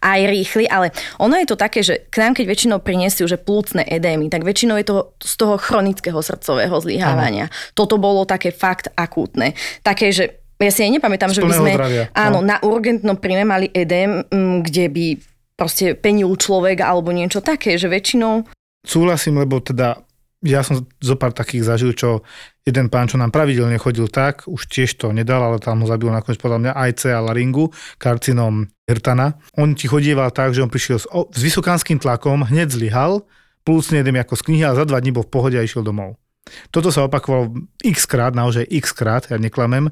Aj 0.00 0.16
rýchly, 0.16 0.64
ale 0.70 0.88
ono 1.20 1.36
je 1.36 1.44
to 1.44 1.58
také, 1.58 1.82
že 1.84 2.08
k 2.08 2.22
nám 2.22 2.32
keď 2.32 2.48
väčšinou 2.48 2.78
prinesú, 2.80 3.26
že 3.28 3.36
plúcne 3.36 3.84
edémy, 3.84 4.32
tak 4.32 4.40
väčšinou 4.40 4.78
je 4.80 4.86
to 4.88 4.96
z 5.20 5.34
toho 5.36 5.60
chronického 5.60 6.16
srdcového 6.16 6.72
zlyhávania. 6.80 7.50
Toto 7.74 8.00
bolo 8.00 8.24
také 8.24 8.54
fakt 8.54 8.88
akútne. 8.94 9.52
Také, 9.82 10.14
že 10.14 10.45
ja 10.56 10.72
si 10.72 10.80
aj 10.84 10.92
nepamätám, 11.00 11.32
že 11.32 11.44
by 11.44 11.52
sme 11.52 11.70
zdravia, 11.76 12.04
áno, 12.16 12.40
no. 12.40 12.48
na 12.48 12.56
urgentnom 12.64 13.16
príjme 13.20 13.44
mali 13.44 13.66
edém, 13.72 14.24
mm, 14.24 14.64
kde 14.64 14.84
by 14.88 15.06
proste 15.56 15.96
penil 15.96 16.32
človek 16.36 16.84
alebo 16.84 17.12
niečo 17.12 17.40
také, 17.44 17.76
že 17.76 17.88
väčšinou 17.88 18.44
Súhlasím, 18.86 19.42
lebo 19.42 19.58
teda 19.58 19.98
ja 20.46 20.62
som 20.62 20.86
zo 21.02 21.18
pár 21.18 21.34
takých 21.34 21.66
zažil, 21.66 21.90
čo 21.90 22.22
jeden 22.62 22.86
pán, 22.86 23.10
čo 23.10 23.18
nám 23.18 23.34
pravidelne 23.34 23.74
chodil 23.82 24.06
tak, 24.06 24.46
už 24.46 24.70
tiež 24.70 24.94
to 24.94 25.10
nedal, 25.10 25.42
ale 25.42 25.58
tam 25.58 25.82
ho 25.82 25.90
zabilo 25.90 26.14
nakoniec 26.14 26.38
podľa 26.38 26.58
mňa 26.62 26.72
aj 26.78 26.90
C 26.94 27.02
a 27.10 27.18
laringu, 27.18 27.74
karcinom 27.98 28.70
hrtana. 28.86 29.42
On 29.58 29.74
ti 29.74 29.90
chodieval 29.90 30.30
tak, 30.30 30.54
že 30.54 30.62
on 30.62 30.70
prišiel 30.70 31.02
s, 31.02 31.06
o, 31.10 31.26
s 31.26 31.40
vysokánskym 31.42 31.98
tlakom, 31.98 32.46
hneď 32.46 32.70
zlyhal, 32.70 33.26
plúcne 33.66 33.98
jedem 33.98 34.22
ako 34.22 34.38
z 34.38 34.42
knihy 34.46 34.62
a 34.62 34.78
za 34.78 34.86
dva 34.86 35.02
dní 35.02 35.10
bol 35.10 35.26
v 35.26 35.34
pohode 35.34 35.58
a 35.58 35.66
išiel 35.66 35.82
domov. 35.82 36.14
Toto 36.70 36.94
sa 36.94 37.06
opakovalo 37.06 37.54
x 37.82 38.06
krát, 38.06 38.32
naozaj 38.32 38.66
x 38.70 38.94
krát, 38.94 39.26
ja 39.26 39.38
neklamem. 39.38 39.90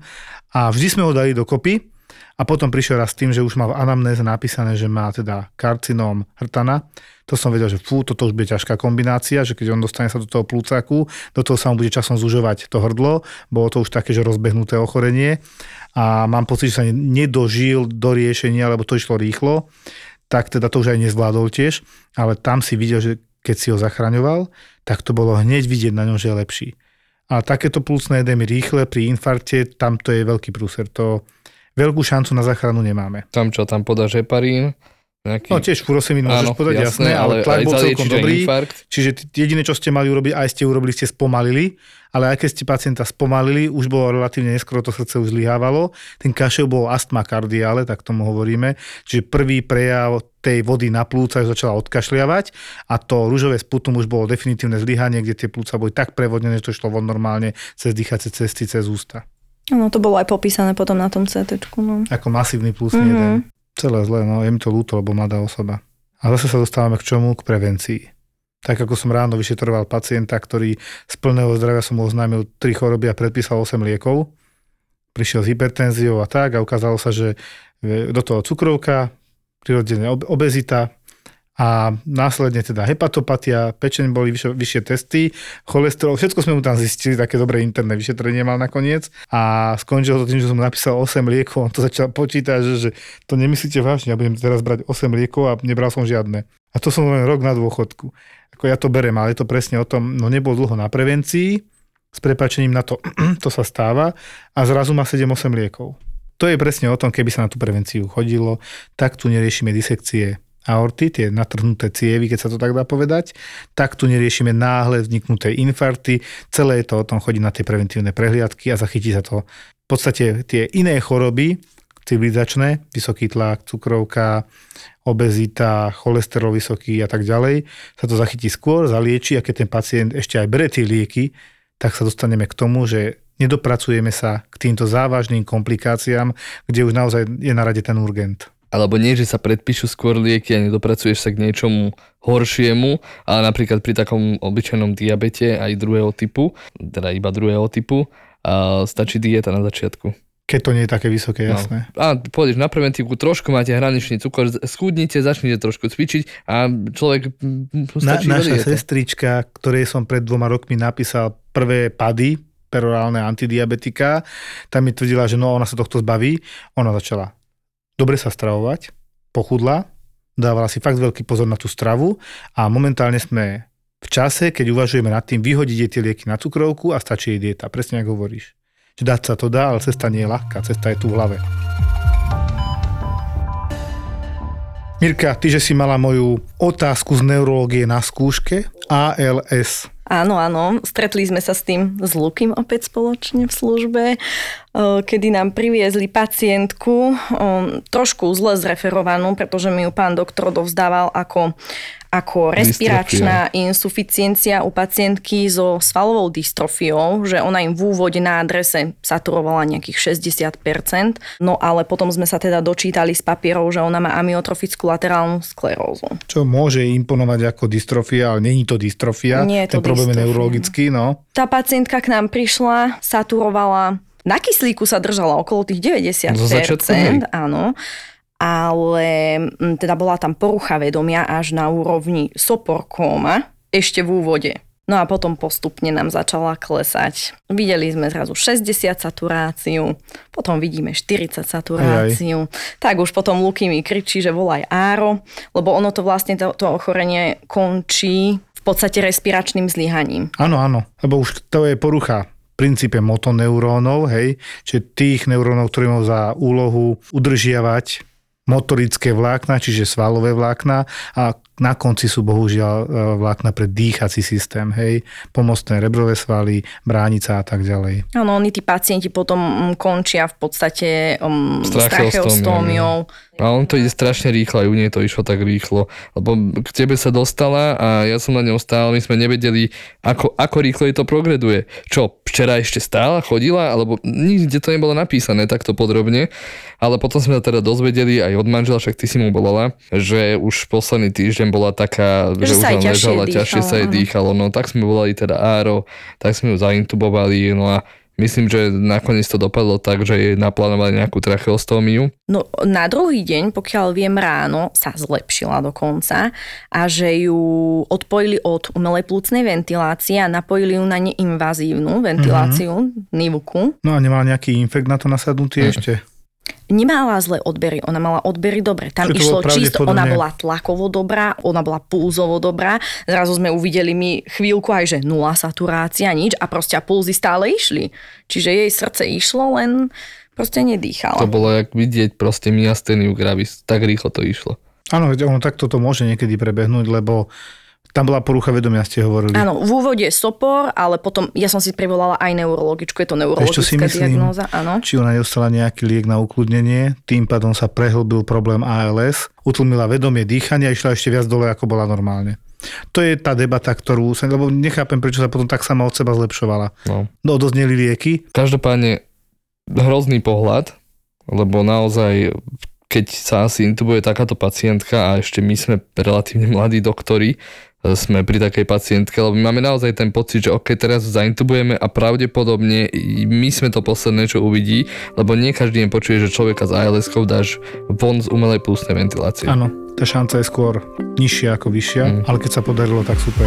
A 0.55 0.71
vždy 0.71 0.89
sme 0.99 1.03
ho 1.03 1.11
dali 1.11 1.35
dokopy 1.35 1.95
a 2.35 2.43
potom 2.43 2.71
prišiel 2.71 2.99
raz 2.99 3.15
tým, 3.15 3.31
že 3.31 3.43
už 3.43 3.55
mal 3.55 3.71
v 3.71 3.79
anamnéze 3.79 4.23
napísané, 4.23 4.75
že 4.75 4.91
má 4.91 5.11
teda 5.15 5.51
karcinóm 5.55 6.27
hrtana. 6.39 6.87
To 7.31 7.39
som 7.39 7.55
vedel, 7.55 7.71
že 7.71 7.81
fú, 7.81 8.05
toto 8.05 8.29
už 8.29 8.37
bude 8.37 8.51
ťažká 8.51 8.77
kombinácia, 8.77 9.47
že 9.47 9.57
keď 9.57 9.75
on 9.75 9.81
dostane 9.81 10.11
sa 10.13 10.21
do 10.21 10.29
toho 10.29 10.45
plúcaku, 10.45 11.09
do 11.33 11.43
toho 11.47 11.57
sa 11.57 11.73
mu 11.73 11.81
bude 11.81 11.89
časom 11.89 12.21
zužovať 12.21 12.69
to 12.69 12.83
hrdlo, 12.83 13.25
bolo 13.49 13.69
to 13.73 13.81
už 13.81 13.89
také, 13.89 14.13
že 14.13 14.27
rozbehnuté 14.27 14.77
ochorenie 14.77 15.41
a 15.97 16.29
mám 16.29 16.45
pocit, 16.45 16.75
že 16.75 16.77
sa 16.83 16.85
nedožil 16.85 17.89
do 17.89 18.13
riešenia, 18.13 18.69
lebo 18.69 18.85
to 18.85 19.01
išlo 19.01 19.17
rýchlo, 19.17 19.73
tak 20.29 20.53
teda 20.53 20.69
to 20.69 20.85
už 20.85 20.93
aj 20.93 20.99
nezvládol 21.01 21.49
tiež, 21.49 21.81
ale 22.19 22.37
tam 22.37 22.61
si 22.61 22.77
videl, 22.77 23.01
že 23.01 23.25
keď 23.45 23.57
si 23.61 23.69
ho 23.71 23.77
zachraňoval, 23.77 24.49
tak 24.89 25.05
to 25.05 25.13
bolo 25.13 25.37
hneď 25.37 25.69
vidieť 25.69 25.93
na 25.93 26.09
ňom, 26.09 26.17
že 26.17 26.33
je 26.33 26.41
lepší. 26.41 26.69
A 27.29 27.45
takéto 27.45 27.85
plúcne 27.85 28.25
edémy 28.25 28.49
rýchle 28.49 28.89
pri 28.89 29.13
infarkte, 29.13 29.77
tam 29.77 30.01
to 30.01 30.13
je 30.13 30.25
veľký 30.25 30.51
prúser. 30.53 30.89
To 30.97 31.25
veľkú 31.77 32.01
šancu 32.01 32.33
na 32.33 32.45
záchranu 32.45 32.81
nemáme. 32.81 33.29
Tam 33.29 33.53
čo, 33.53 33.69
tam 33.69 33.85
podáš 33.85 34.17
heparín, 34.17 34.73
Nejaký... 35.25 35.49
No 35.49 35.57
tiež 35.57 35.89
furosemín 35.89 36.29
môžeš 36.29 36.53
Áno, 36.53 36.53
povedať, 36.53 36.85
jasné, 36.85 37.17
ale, 37.17 37.41
tlak 37.41 37.65
bol 37.65 37.81
celkom 37.81 38.13
dobrý. 38.13 38.45
Infarkt. 38.45 38.85
Čiže 38.93 39.33
jediné, 39.33 39.65
čo 39.65 39.73
ste 39.73 39.89
mali 39.89 40.13
urobiť, 40.13 40.37
aj 40.37 40.49
ste 40.53 40.69
urobili, 40.69 40.93
ste 40.93 41.09
spomalili, 41.09 41.81
ale 42.15 42.31
aj 42.31 42.47
keď 42.47 42.49
ste 42.55 42.63
pacienta 42.63 43.03
spomalili, 43.03 43.67
už 43.67 43.91
bolo 43.91 44.15
relatívne 44.15 44.55
neskoro, 44.55 44.87
to 44.87 44.95
srdce 44.95 45.19
už 45.19 45.35
zlyhávalo. 45.35 45.91
Ten 46.23 46.31
kašel 46.31 46.71
bol 46.71 46.87
astma 46.87 47.27
kardiále, 47.27 47.83
tak 47.83 48.07
tomu 48.07 48.23
hovoríme. 48.31 48.79
Čiže 49.03 49.27
prvý 49.27 49.67
prejav 49.67 50.23
tej 50.39 50.63
vody 50.63 50.95
na 50.95 51.03
plúca 51.03 51.43
už 51.43 51.51
začala 51.51 51.75
odkašliavať 51.83 52.55
a 52.87 52.95
to 53.03 53.27
rúžové 53.27 53.59
sputum 53.59 53.99
už 53.99 54.07
bolo 54.07 54.31
definitívne 54.31 54.79
zlyhanie, 54.79 55.27
kde 55.27 55.35
tie 55.35 55.49
plúca 55.51 55.75
boli 55.75 55.91
tak 55.91 56.15
prevodnené, 56.15 56.63
že 56.63 56.71
to 56.71 56.77
šlo 56.77 56.95
von 56.95 57.03
normálne 57.03 57.51
cez 57.75 57.91
dýchacie 57.97 58.31
cesty, 58.31 58.69
cez 58.71 58.87
ústa. 58.87 59.27
No 59.73 59.89
to 59.89 59.97
bolo 59.99 60.21
aj 60.21 60.29
popísané 60.29 60.77
potom 60.77 61.01
na 61.01 61.09
tom 61.09 61.25
CT. 61.25 61.57
No. 61.81 62.05
Ako 62.07 62.29
masívny 62.31 62.71
plusný 62.77 63.03
Mhm. 63.03 63.11
jeden. 63.11 63.33
Celé 63.75 64.07
zlé, 64.07 64.23
no 64.23 64.39
je 64.47 64.55
mi 64.55 64.61
to 64.63 64.71
ľúto, 64.71 64.95
lebo 65.01 65.11
mladá 65.17 65.43
osoba. 65.43 65.83
A 66.23 66.31
zase 66.31 66.47
sa 66.47 66.63
dostávame 66.63 66.95
k 66.95 67.03
čomu? 67.03 67.35
K 67.35 67.43
prevencii. 67.43 68.14
Tak 68.65 68.81
ako 68.81 68.97
som 68.97 69.13
ráno 69.13 69.37
vyšetroval 69.37 69.85
pacienta, 69.85 70.41
ktorý 70.41 70.81
z 71.05 71.15
plného 71.21 71.53
zdravia 71.61 71.85
som 71.85 72.01
oznámil 72.01 72.49
3 72.57 72.73
choroby 72.73 73.13
a 73.13 73.15
predpísal 73.15 73.61
8 73.61 73.77
liekov. 73.85 74.33
Prišiel 75.13 75.45
s 75.45 75.51
hypertenziou 75.53 76.25
a 76.25 76.27
tak 76.27 76.57
a 76.57 76.65
ukázalo 76.65 76.97
sa, 76.97 77.13
že 77.13 77.37
e, 77.85 78.09
do 78.09 78.25
toho 78.25 78.41
cukrovka, 78.41 79.13
prirodzene 79.61 80.09
ob- 80.09 80.25
obezita 80.27 80.97
a 81.55 81.95
následne 82.03 82.67
teda 82.67 82.83
hepatopatia, 82.83 83.79
pečeň 83.79 84.11
boli 84.11 84.35
vyššie, 84.35 84.59
vyššie 84.59 84.81
testy, 84.83 85.23
cholesterol, 85.71 86.19
všetko 86.19 86.43
sme 86.43 86.59
mu 86.59 86.63
tam 86.67 86.75
zistili, 86.75 87.15
také 87.15 87.39
dobré 87.39 87.63
interné 87.63 87.95
vyšetrenie 87.95 88.43
mal 88.43 88.59
nakoniec 88.59 89.07
a 89.31 89.75
skončilo 89.79 90.27
to 90.27 90.35
tým, 90.35 90.43
že 90.43 90.51
som 90.51 90.59
napísal 90.59 90.99
8 90.99 91.23
liekov, 91.23 91.71
on 91.71 91.71
to 91.71 91.79
začal 91.79 92.11
počítať, 92.11 92.59
že, 92.59 92.75
že 92.75 92.91
to 93.31 93.39
nemyslíte 93.39 93.79
vážne, 93.87 94.13
ja 94.15 94.19
budem 94.19 94.35
teraz 94.35 94.67
brať 94.67 94.83
8 94.91 95.15
liekov 95.15 95.43
a 95.47 95.53
nebral 95.63 95.95
som 95.95 96.03
žiadne. 96.03 96.43
A 96.75 96.77
to 96.83 96.91
som 96.91 97.07
len 97.07 97.23
rok 97.23 97.39
na 97.39 97.55
dôchodku. 97.55 98.11
Ako 98.55 98.71
ja 98.71 98.77
to 98.79 98.89
berem, 98.89 99.15
ale 99.19 99.35
je 99.35 99.43
to 99.43 99.51
presne 99.51 99.77
o 99.79 99.87
tom, 99.87 100.17
no 100.17 100.31
nebol 100.31 100.55
dlho 100.55 100.79
na 100.79 100.87
prevencii, 100.87 101.61
s 102.15 102.19
prepačením 102.23 102.71
na 102.71 102.87
to, 102.87 103.03
to 103.43 103.51
sa 103.51 103.67
stáva 103.67 104.15
a 104.55 104.61
zrazu 104.63 104.95
má 104.95 105.03
7-8 105.03 105.51
liekov. 105.51 105.99
To 106.39 106.51
je 106.51 106.59
presne 106.59 106.91
o 106.91 106.99
tom, 106.99 107.15
keby 107.15 107.31
sa 107.31 107.47
na 107.47 107.51
tú 107.51 107.59
prevenciu 107.59 108.11
chodilo, 108.11 108.59
tak 108.99 109.15
tu 109.15 109.31
neriešime 109.31 109.71
disekcie 109.71 110.39
aorty, 110.65 111.13
tie 111.13 111.27
natrhnuté 111.29 111.93
cievy, 111.93 112.27
keď 112.27 112.39
sa 112.41 112.49
to 112.49 112.57
tak 112.57 112.73
dá 112.73 112.89
povedať, 112.89 113.37
tak 113.77 113.95
tu 114.01 114.09
neriešime 114.09 114.51
náhle 114.57 115.05
vzniknuté 115.05 115.53
infarty, 115.53 116.25
celé 116.49 116.81
je 116.81 116.87
to 116.89 117.05
o 117.05 117.07
tom 117.07 117.21
chodiť 117.21 117.43
na 117.45 117.53
tie 117.53 117.63
preventívne 117.63 118.11
prehliadky 118.17 118.73
a 118.73 118.81
zachytí 118.81 119.13
sa 119.13 119.21
to. 119.21 119.45
V 119.85 119.87
podstate 119.87 120.49
tie 120.49 120.65
iné 120.73 120.97
choroby, 120.97 121.61
civilizačné, 122.05 122.85
vysoký 122.93 123.33
tlak, 123.33 123.65
cukrovka, 123.65 124.45
obezita, 125.05 125.93
cholesterol 125.93 126.57
vysoký 126.57 127.01
a 127.05 127.09
tak 127.09 127.25
ďalej, 127.25 127.69
sa 127.97 128.05
to 128.09 128.17
zachytí 128.17 128.49
skôr, 128.49 128.89
zalieči 128.89 129.37
a 129.37 129.45
keď 129.45 129.55
ten 129.65 129.69
pacient 129.69 130.11
ešte 130.17 130.41
aj 130.41 130.49
bere 130.49 130.69
tie 130.73 130.85
lieky, 130.85 131.33
tak 131.77 131.93
sa 131.93 132.09
dostaneme 132.09 132.49
k 132.49 132.55
tomu, 132.55 132.89
že 132.89 133.21
nedopracujeme 133.37 134.15
sa 134.15 134.47
k 134.49 134.69
týmto 134.71 134.87
závažným 134.87 135.43
komplikáciám, 135.43 136.33
kde 136.71 136.81
už 136.87 136.93
naozaj 136.95 137.27
je 137.43 137.53
na 137.53 137.67
rade 137.67 137.83
ten 137.83 137.99
urgent. 137.99 138.49
Alebo 138.75 138.99
nie, 138.99 139.15
že 139.15 139.27
sa 139.27 139.39
predpíšu 139.39 139.87
skôr 139.87 140.19
lieky 140.19 140.55
a 140.55 140.65
nedopracuješ 140.67 141.19
sa 141.23 141.31
k 141.31 141.39
niečomu 141.39 141.95
horšiemu, 142.27 142.99
ale 143.23 143.41
napríklad 143.47 143.83
pri 143.83 143.95
takom 143.95 144.35
obyčajnom 144.43 144.99
diabete 144.99 145.59
aj 145.59 145.79
druhého 145.79 146.11
typu, 146.11 146.59
teda 146.79 147.15
iba 147.15 147.31
druhého 147.31 147.71
typu, 147.71 148.11
stačí 148.89 149.23
dieta 149.23 149.55
na 149.55 149.63
začiatku. 149.63 150.24
Keď 150.45 150.61
to 150.61 150.71
nie 150.77 150.85
je 150.85 150.93
také 150.93 151.09
vysoké, 151.09 151.49
No. 151.49 151.57
jasné. 151.57 151.89
A 151.97 152.15
pôjdeš 152.15 152.61
na 152.61 152.69
preventívku, 152.69 153.17
trošku 153.17 153.49
máte 153.49 153.73
hraničný 153.73 154.21
cukor, 154.21 154.53
schudnite, 154.61 155.17
začnite 155.19 155.57
trošku 155.57 155.89
cvičiť 155.89 156.45
a 156.45 156.69
človek 156.69 157.41
Na, 158.05 158.21
naša 158.21 158.53
dieta. 158.53 158.69
sestrička, 158.69 159.49
ktorej 159.57 159.89
som 159.89 160.05
pred 160.05 160.21
dvoma 160.21 160.47
rokmi 160.47 160.77
napísal 160.77 161.33
prvé 161.51 161.89
pady, 161.89 162.37
perorálne 162.69 163.25
antidiabetika, 163.25 164.21
tam 164.69 164.85
mi 164.85 164.93
tvrdila, 164.93 165.25
že 165.25 165.41
no 165.41 165.55
ona 165.55 165.65
sa 165.65 165.79
tohto 165.79 166.03
zbaví. 166.03 166.37
Ona 166.77 166.93
začala 166.93 167.33
dobre 167.95 168.19
sa 168.19 168.31
stravovať, 168.31 168.91
pochudla, 169.31 169.87
dávala 170.35 170.67
si 170.67 170.83
fakt 170.83 170.99
veľký 170.99 171.23
pozor 171.23 171.47
na 171.47 171.55
tú 171.55 171.71
stravu 171.71 172.19
a 172.55 172.67
momentálne 172.67 173.19
sme 173.19 173.71
v 174.03 174.09
čase, 174.11 174.53
keď 174.53 174.75
uvažujeme 174.75 175.09
nad 175.09 175.25
tým, 175.25 175.41
vyhodiť 175.41 175.89
tie 175.89 176.03
lieky 176.05 176.29
na 176.29 176.37
cukrovku 176.37 176.93
a 176.93 177.01
stačí 177.01 177.35
jej 177.35 177.41
dieta. 177.41 177.73
Presne 177.73 178.05
ako 178.05 178.19
hovoríš. 178.19 178.53
Že 178.95 179.11
dať 179.11 179.23
sa 179.27 179.35
to 179.35 179.51
dá, 179.51 179.75
ale 179.75 179.83
cesta 179.83 180.07
nie 180.07 180.23
je 180.23 180.31
ľahká, 180.31 180.63
cesta 180.63 180.95
je 180.95 181.03
tu 181.03 181.11
v 181.11 181.19
hlave. 181.19 181.37
Mirka, 185.03 185.35
ty, 185.35 185.51
že 185.51 185.59
si 185.59 185.75
mala 185.75 185.99
moju 185.99 186.39
otázku 186.63 187.19
z 187.19 187.27
neurológie 187.27 187.91
na 187.91 187.99
skúške, 187.99 188.71
ALS. 188.87 189.91
Áno, 190.07 190.39
áno, 190.39 190.79
stretli 190.87 191.27
sme 191.27 191.43
sa 191.43 191.57
s 191.57 191.67
tým 191.67 191.99
s 191.99 192.15
Lukým 192.15 192.55
opäť 192.55 192.87
spoločne 192.93 193.49
v 193.49 193.53
službe, 193.57 194.05
eh, 194.15 194.99
kedy 195.03 195.33
nám 195.33 195.57
priviezli 195.57 196.07
pacientku, 196.07 197.19
eh, 197.19 197.83
trošku 197.91 198.31
zle 198.39 198.55
zreferovanú, 198.55 199.35
pretože 199.35 199.75
mi 199.75 199.89
ju 199.89 199.91
pán 199.91 200.15
doktor 200.15 200.55
dovzdával 200.55 201.11
ako, 201.11 201.59
ako 202.15 202.55
respiračná 202.55 203.51
insuficiencia 203.51 204.63
u 204.63 204.71
pacientky 204.71 205.51
so 205.51 205.83
svalovou 205.83 206.31
dystrofiou, 206.31 207.27
že 207.27 207.43
ona 207.43 207.67
im 207.67 207.75
v 207.75 207.91
úvode 207.91 208.23
na 208.23 208.39
adrese 208.39 208.95
saturovala 209.03 209.67
nejakých 209.67 210.15
60%, 210.15 211.43
no 211.43 211.59
ale 211.59 211.83
potom 211.83 212.15
sme 212.15 212.23
sa 212.23 212.39
teda 212.39 212.63
dočítali 212.63 213.11
z 213.19 213.23
papierov, 213.27 213.75
že 213.75 213.83
ona 213.83 213.99
má 213.99 214.15
amyotrofickú 214.15 214.87
laterálnu 214.87 215.43
sklerózu. 215.43 216.07
Čo 216.31 216.47
môže 216.47 216.87
imponovať 216.87 217.51
ako 217.51 217.67
dystrofia, 217.67 218.39
ale 218.39 218.47
není 218.47 218.63
to 218.63 218.79
dystrofia. 218.79 219.43
Nie 219.43 219.67
je 219.67 219.75
to 219.75 219.83
Ten 219.83 219.91
problém 219.91 220.09
je 220.09 220.15
dystrofia. 220.15 220.31
neurologický, 220.31 220.85
no. 220.95 221.27
Tá 221.35 221.51
pacientka 221.51 221.99
k 221.99 222.15
nám 222.15 222.31
prišla, 222.31 223.03
saturovala, 223.03 223.99
na 224.25 224.41
kyslíku 224.41 224.89
sa 224.89 225.03
držala 225.03 225.37
okolo 225.37 225.69
tých 225.69 225.85
90%, 225.85 226.41
Zo 226.41 226.49
začiatku, 226.49 226.91
hej. 226.97 227.29
áno, 227.29 227.77
ale 228.39 229.39
mm, 229.59 229.79
teda 229.79 229.95
bola 229.95 230.19
tam 230.19 230.35
porucha 230.35 230.79
vedomia 230.79 231.25
až 231.25 231.55
na 231.55 231.71
úrovni 231.71 232.35
soporkóma 232.35 233.55
ešte 233.71 234.03
v 234.03 234.11
úvode. 234.23 234.53
No 234.85 235.01
a 235.01 235.09
potom 235.09 235.33
postupne 235.33 235.89
nám 235.89 236.13
začala 236.13 236.61
klesať. 236.61 237.33
Videli 237.49 237.89
sme 237.89 238.13
zrazu 238.13 238.37
60 238.37 238.69
saturáciu, 239.01 239.97
potom 240.29 240.61
vidíme 240.61 240.93
40 240.93 241.41
saturáciu. 241.41 242.53
Tak 242.85 243.01
už 243.01 243.17
potom 243.17 243.41
Luky 243.41 243.73
mi 243.73 243.81
kričí, 243.81 244.21
že 244.21 244.29
volaj 244.29 244.69
Áro, 244.69 245.25
lebo 245.57 245.73
ono 245.73 245.89
to 245.89 246.05
vlastne, 246.05 246.37
to, 246.37 246.53
to 246.53 246.69
ochorenie 246.69 247.41
končí 247.49 248.37
v 248.37 248.63
podstate 248.63 249.01
respiračným 249.01 249.73
zlyhaním. 249.73 250.29
Áno, 250.37 250.61
áno, 250.61 250.85
lebo 251.01 251.17
už 251.17 251.49
to 251.49 251.65
je 251.65 251.81
porucha 251.81 252.29
princípe 252.55 253.01
motoneurónov, 253.01 254.13
hej, 254.13 254.39
čiže 254.63 254.95
tých 254.95 255.21
neurónov, 255.27 255.73
ktorí 255.73 255.91
majú 255.91 256.05
za 256.07 256.37
úlohu 256.39 257.01
udržiavať 257.11 258.14
motorické 258.47 259.13
vlákna, 259.13 259.59
čiže 259.59 259.87
svalové 259.89 260.33
vlákna 260.33 260.85
a 261.17 261.35
na 261.63 261.79
konci 261.79 262.11
sú 262.11 262.27
bohužiaľ 262.27 262.77
e, 262.83 262.87
vlákna 263.23 263.55
pre 263.55 263.71
dýchací 263.71 264.27
systém, 264.27 264.75
hej, 264.75 265.07
pomostné 265.31 265.79
rebrové 265.79 266.19
svaly, 266.19 266.67
bránica 266.83 267.39
a 267.39 267.45
tak 267.47 267.63
ďalej. 267.63 268.11
Áno, 268.19 268.35
oni 268.35 268.51
tí 268.51 268.59
pacienti 268.59 269.07
potom 269.07 269.39
mm, 269.39 269.75
končia 269.79 270.27
v 270.27 270.35
podstate 270.35 270.89
um, 271.23 271.63
Tracheostómiou. 271.63 273.07
A 273.39 273.51
on 273.51 273.67
to 273.67 273.75
ide 273.75 273.91
strašne 273.91 274.31
rýchlo, 274.31 274.63
aj 274.63 274.71
u 274.71 274.75
nej 274.79 274.91
to 274.91 275.03
išlo 275.03 275.27
tak 275.27 275.43
rýchlo, 275.43 275.91
lebo 276.15 276.31
k 276.63 276.71
tebe 276.71 276.95
sa 276.95 277.11
dostala 277.11 277.75
a 277.75 277.89
ja 278.07 278.23
som 278.23 278.35
na 278.35 278.47
ňou 278.47 278.63
stál, 278.63 278.95
my 278.95 279.03
sme 279.03 279.19
nevedeli, 279.19 279.75
ako, 280.07 280.39
ako 280.39 280.57
rýchlo 280.63 280.87
jej 280.87 280.95
to 280.95 281.03
progreduje. 281.03 281.67
Čo, 281.91 282.15
včera 282.23 282.63
ešte 282.63 282.79
stála, 282.79 283.27
chodila, 283.27 283.75
alebo 283.75 283.99
nikde 284.07 284.63
to 284.63 284.71
nebolo 284.71 284.95
napísané 284.95 285.51
takto 285.51 285.75
podrobne, 285.75 286.31
ale 286.79 286.95
potom 287.03 287.19
sme 287.19 287.39
sa 287.39 287.43
teda 287.43 287.59
dozvedeli 287.59 288.23
aj 288.23 288.39
od 288.39 288.47
manžela, 288.47 288.79
však 288.79 288.95
ty 288.95 289.11
si 289.11 289.19
mu 289.19 289.35
volala, 289.35 289.75
že 289.91 290.39
už 290.39 290.71
posledný 290.71 291.11
týždeň 291.11 291.44
bola 291.51 291.75
taká, 291.75 292.33
Že 292.37 292.45
že, 292.47 292.55
už 292.55 292.63
len 292.63 292.81
ťažšie 292.81 293.11
ležala, 293.11 293.25
ťažšie 293.27 293.61
sa 293.65 293.75
jej 293.83 293.89
dýchalo, 293.89 294.31
no 294.33 294.49
tak 294.49 294.71
sme 294.71 294.85
volali 294.87 295.13
teda 295.13 295.37
Áro, 295.37 295.89
tak 296.23 296.37
sme 296.37 296.55
ju 296.55 296.57
zaintubovali, 296.61 297.53
no 297.53 297.69
a 297.69 297.85
Myslím, 298.15 298.47
že 298.47 298.71
nakoniec 298.71 299.27
to 299.27 299.43
dopadlo 299.43 299.83
tak, 299.83 300.07
že 300.07 300.15
jej 300.15 300.35
naplánovali 300.39 300.95
nejakú 300.95 301.19
tracheostómiu. 301.19 302.15
No 302.31 302.47
na 302.63 302.87
druhý 302.87 303.27
deň, 303.27 303.51
pokiaľ 303.51 303.91
viem 303.91 304.15
ráno, 304.15 304.71
sa 304.71 304.95
zlepšila 304.95 305.59
dokonca 305.59 306.31
a 306.71 306.81
že 306.87 307.27
ju 307.27 307.35
odpojili 307.91 308.39
od 308.47 308.71
umelej 308.79 309.11
plúcnej 309.11 309.43
ventilácie 309.43 310.23
a 310.23 310.31
napojili 310.31 310.79
ju 310.79 310.87
na 310.87 311.03
neinvazívnu 311.03 311.99
ventiláciu, 312.07 312.87
mm-hmm. 312.87 313.11
NIVUKu. 313.11 313.83
No 313.83 313.91
a 313.91 313.99
nemal 313.99 314.23
nejaký 314.23 314.55
infekt 314.63 314.87
na 314.87 314.95
to 314.95 315.11
nasadnutý 315.11 315.75
ešte? 315.75 315.99
Nemala 316.65 317.21
zlé 317.21 317.45
odbery, 317.45 317.85
ona 317.85 318.01
mala 318.01 318.21
odbery 318.25 318.65
dobre. 318.65 318.89
Tam 318.89 319.13
Čiže 319.13 319.21
to 319.21 319.21
išlo 319.21 319.41
čisto, 319.45 319.81
ona 319.85 320.09
bola 320.09 320.33
tlakovo 320.33 320.89
dobrá, 320.89 321.37
ona 321.45 321.61
bola 321.61 321.77
pulzovo 321.77 322.41
dobrá. 322.41 322.81
Zrazu 323.05 323.37
sme 323.37 323.53
uvideli 323.53 323.93
mi 323.93 324.25
chvíľku 324.25 324.73
aj, 324.73 324.85
že 324.97 324.99
nula 325.05 325.37
saturácia, 325.37 326.09
nič 326.17 326.33
a 326.41 326.49
proste 326.49 326.81
a 326.81 326.83
pulzy 326.83 327.13
stále 327.13 327.53
išli. 327.53 327.93
Čiže 328.33 328.49
jej 328.49 328.71
srdce 328.73 329.05
išlo, 329.05 329.61
len 329.61 329.93
proste 330.33 330.65
nedýchala. 330.65 331.21
To 331.21 331.29
bolo 331.29 331.53
jak 331.53 331.77
vidieť 331.77 332.17
proste 332.17 332.49
miasteniu 332.49 333.13
gravis, 333.13 333.61
tak 333.69 333.85
rýchlo 333.85 334.09
to 334.09 334.25
išlo. 334.25 334.57
Áno, 334.89 335.13
ono 335.13 335.41
takto 335.41 335.69
to 335.69 335.77
môže 335.77 336.09
niekedy 336.09 336.41
prebehnúť, 336.41 336.89
lebo 336.89 337.33
tam 337.95 338.11
bola 338.11 338.27
porucha 338.27 338.51
vedomia, 338.51 338.83
ste 338.83 339.07
hovorili. 339.07 339.39
Áno, 339.39 339.63
v 339.63 339.71
úvode 339.71 340.03
je 340.03 340.11
sopor, 340.11 340.75
ale 340.75 340.99
potom 340.99 341.31
ja 341.31 341.47
som 341.47 341.63
si 341.63 341.71
privolala 341.71 342.19
aj 342.19 342.35
neurologičku, 342.43 342.99
je 342.99 343.07
to 343.07 343.15
čo 343.15 343.63
si 343.63 343.79
neurologická 343.79 343.87
myslím? 343.87 344.19
diagnóza, 344.19 344.45
áno. 344.51 344.83
Či 344.83 344.99
ona 344.99 345.15
nedostala 345.15 345.47
nejaký 345.55 345.87
liek 345.87 346.11
na 346.11 346.19
ukludnenie, 346.19 346.99
tým 347.07 347.31
pádom 347.31 347.55
sa 347.55 347.71
prehlbil 347.71 348.27
problém 348.27 348.67
ALS, 348.67 349.31
utlmila 349.47 349.87
vedomie 349.87 350.27
dýchania 350.27 350.69
a 350.69 350.75
išla 350.75 350.99
ešte 350.99 351.15
viac 351.15 351.31
dole, 351.31 351.47
ako 351.47 351.71
bola 351.71 351.87
normálne. 351.87 352.43
To 352.91 352.99
je 352.99 353.15
tá 353.15 353.39
debata, 353.39 353.71
ktorú 353.71 354.11
sa, 354.19 354.27
lebo 354.27 354.51
nechápem, 354.51 354.99
prečo 354.99 355.23
sa 355.23 355.31
potom 355.31 355.47
tak 355.47 355.63
sama 355.63 355.87
od 355.87 355.95
seba 355.95 356.19
zlepšovala. 356.19 356.75
No. 356.91 357.07
No, 357.23 357.31
odozneli 357.39 357.79
lieky, 357.79 358.27
Každopádne 358.35 359.07
hrozný 359.71 360.19
pohľad, 360.19 360.75
lebo 361.31 361.63
naozaj 361.63 362.35
keď 362.95 363.07
sa 363.11 363.51
asi 363.51 363.67
intubuje 363.67 363.99
takáto 363.99 364.39
pacientka 364.39 365.11
a 365.11 365.19
ešte 365.19 365.43
my 365.43 365.59
sme 365.59 365.83
relatívne 365.99 366.47
mladí 366.47 366.79
doktori, 366.79 367.35
sme 367.93 368.25
pri 368.25 368.41
takej 368.41 368.65
pacientke, 368.65 369.21
lebo 369.21 369.37
my 369.37 369.53
máme 369.53 369.61
naozaj 369.61 369.93
ten 369.93 370.09
pocit, 370.09 370.49
že 370.49 370.51
ok, 370.51 370.73
teraz 370.73 371.05
zaintubujeme 371.05 371.77
a 371.77 371.87
pravdepodobne 371.87 372.89
my 373.29 373.49
sme 373.53 373.69
to 373.69 373.85
posledné, 373.85 374.25
čo 374.25 374.41
uvidí, 374.41 374.89
lebo 375.15 375.37
nie 375.37 375.53
každý 375.53 375.85
deň 375.85 375.89
počuje, 375.93 376.25
že 376.25 376.33
človeka 376.33 376.65
s 376.65 376.73
als 376.73 377.13
dáš 377.29 377.61
von 377.93 378.25
z 378.25 378.33
umelej 378.33 378.65
plusnej 378.65 378.97
ventilácie. 378.97 379.45
áno, 379.45 379.69
tá 379.95 380.09
šanca 380.09 380.41
je 380.41 380.47
skôr 380.49 380.81
nižšia 381.21 381.61
ako 381.61 381.69
vyššia, 381.69 382.05
Mm. 382.05 382.23
ale 382.25 382.37
keď 382.41 382.51
sa 382.51 382.63
podarilo, 382.65 383.05
tak 383.05 383.21
super. 383.21 383.47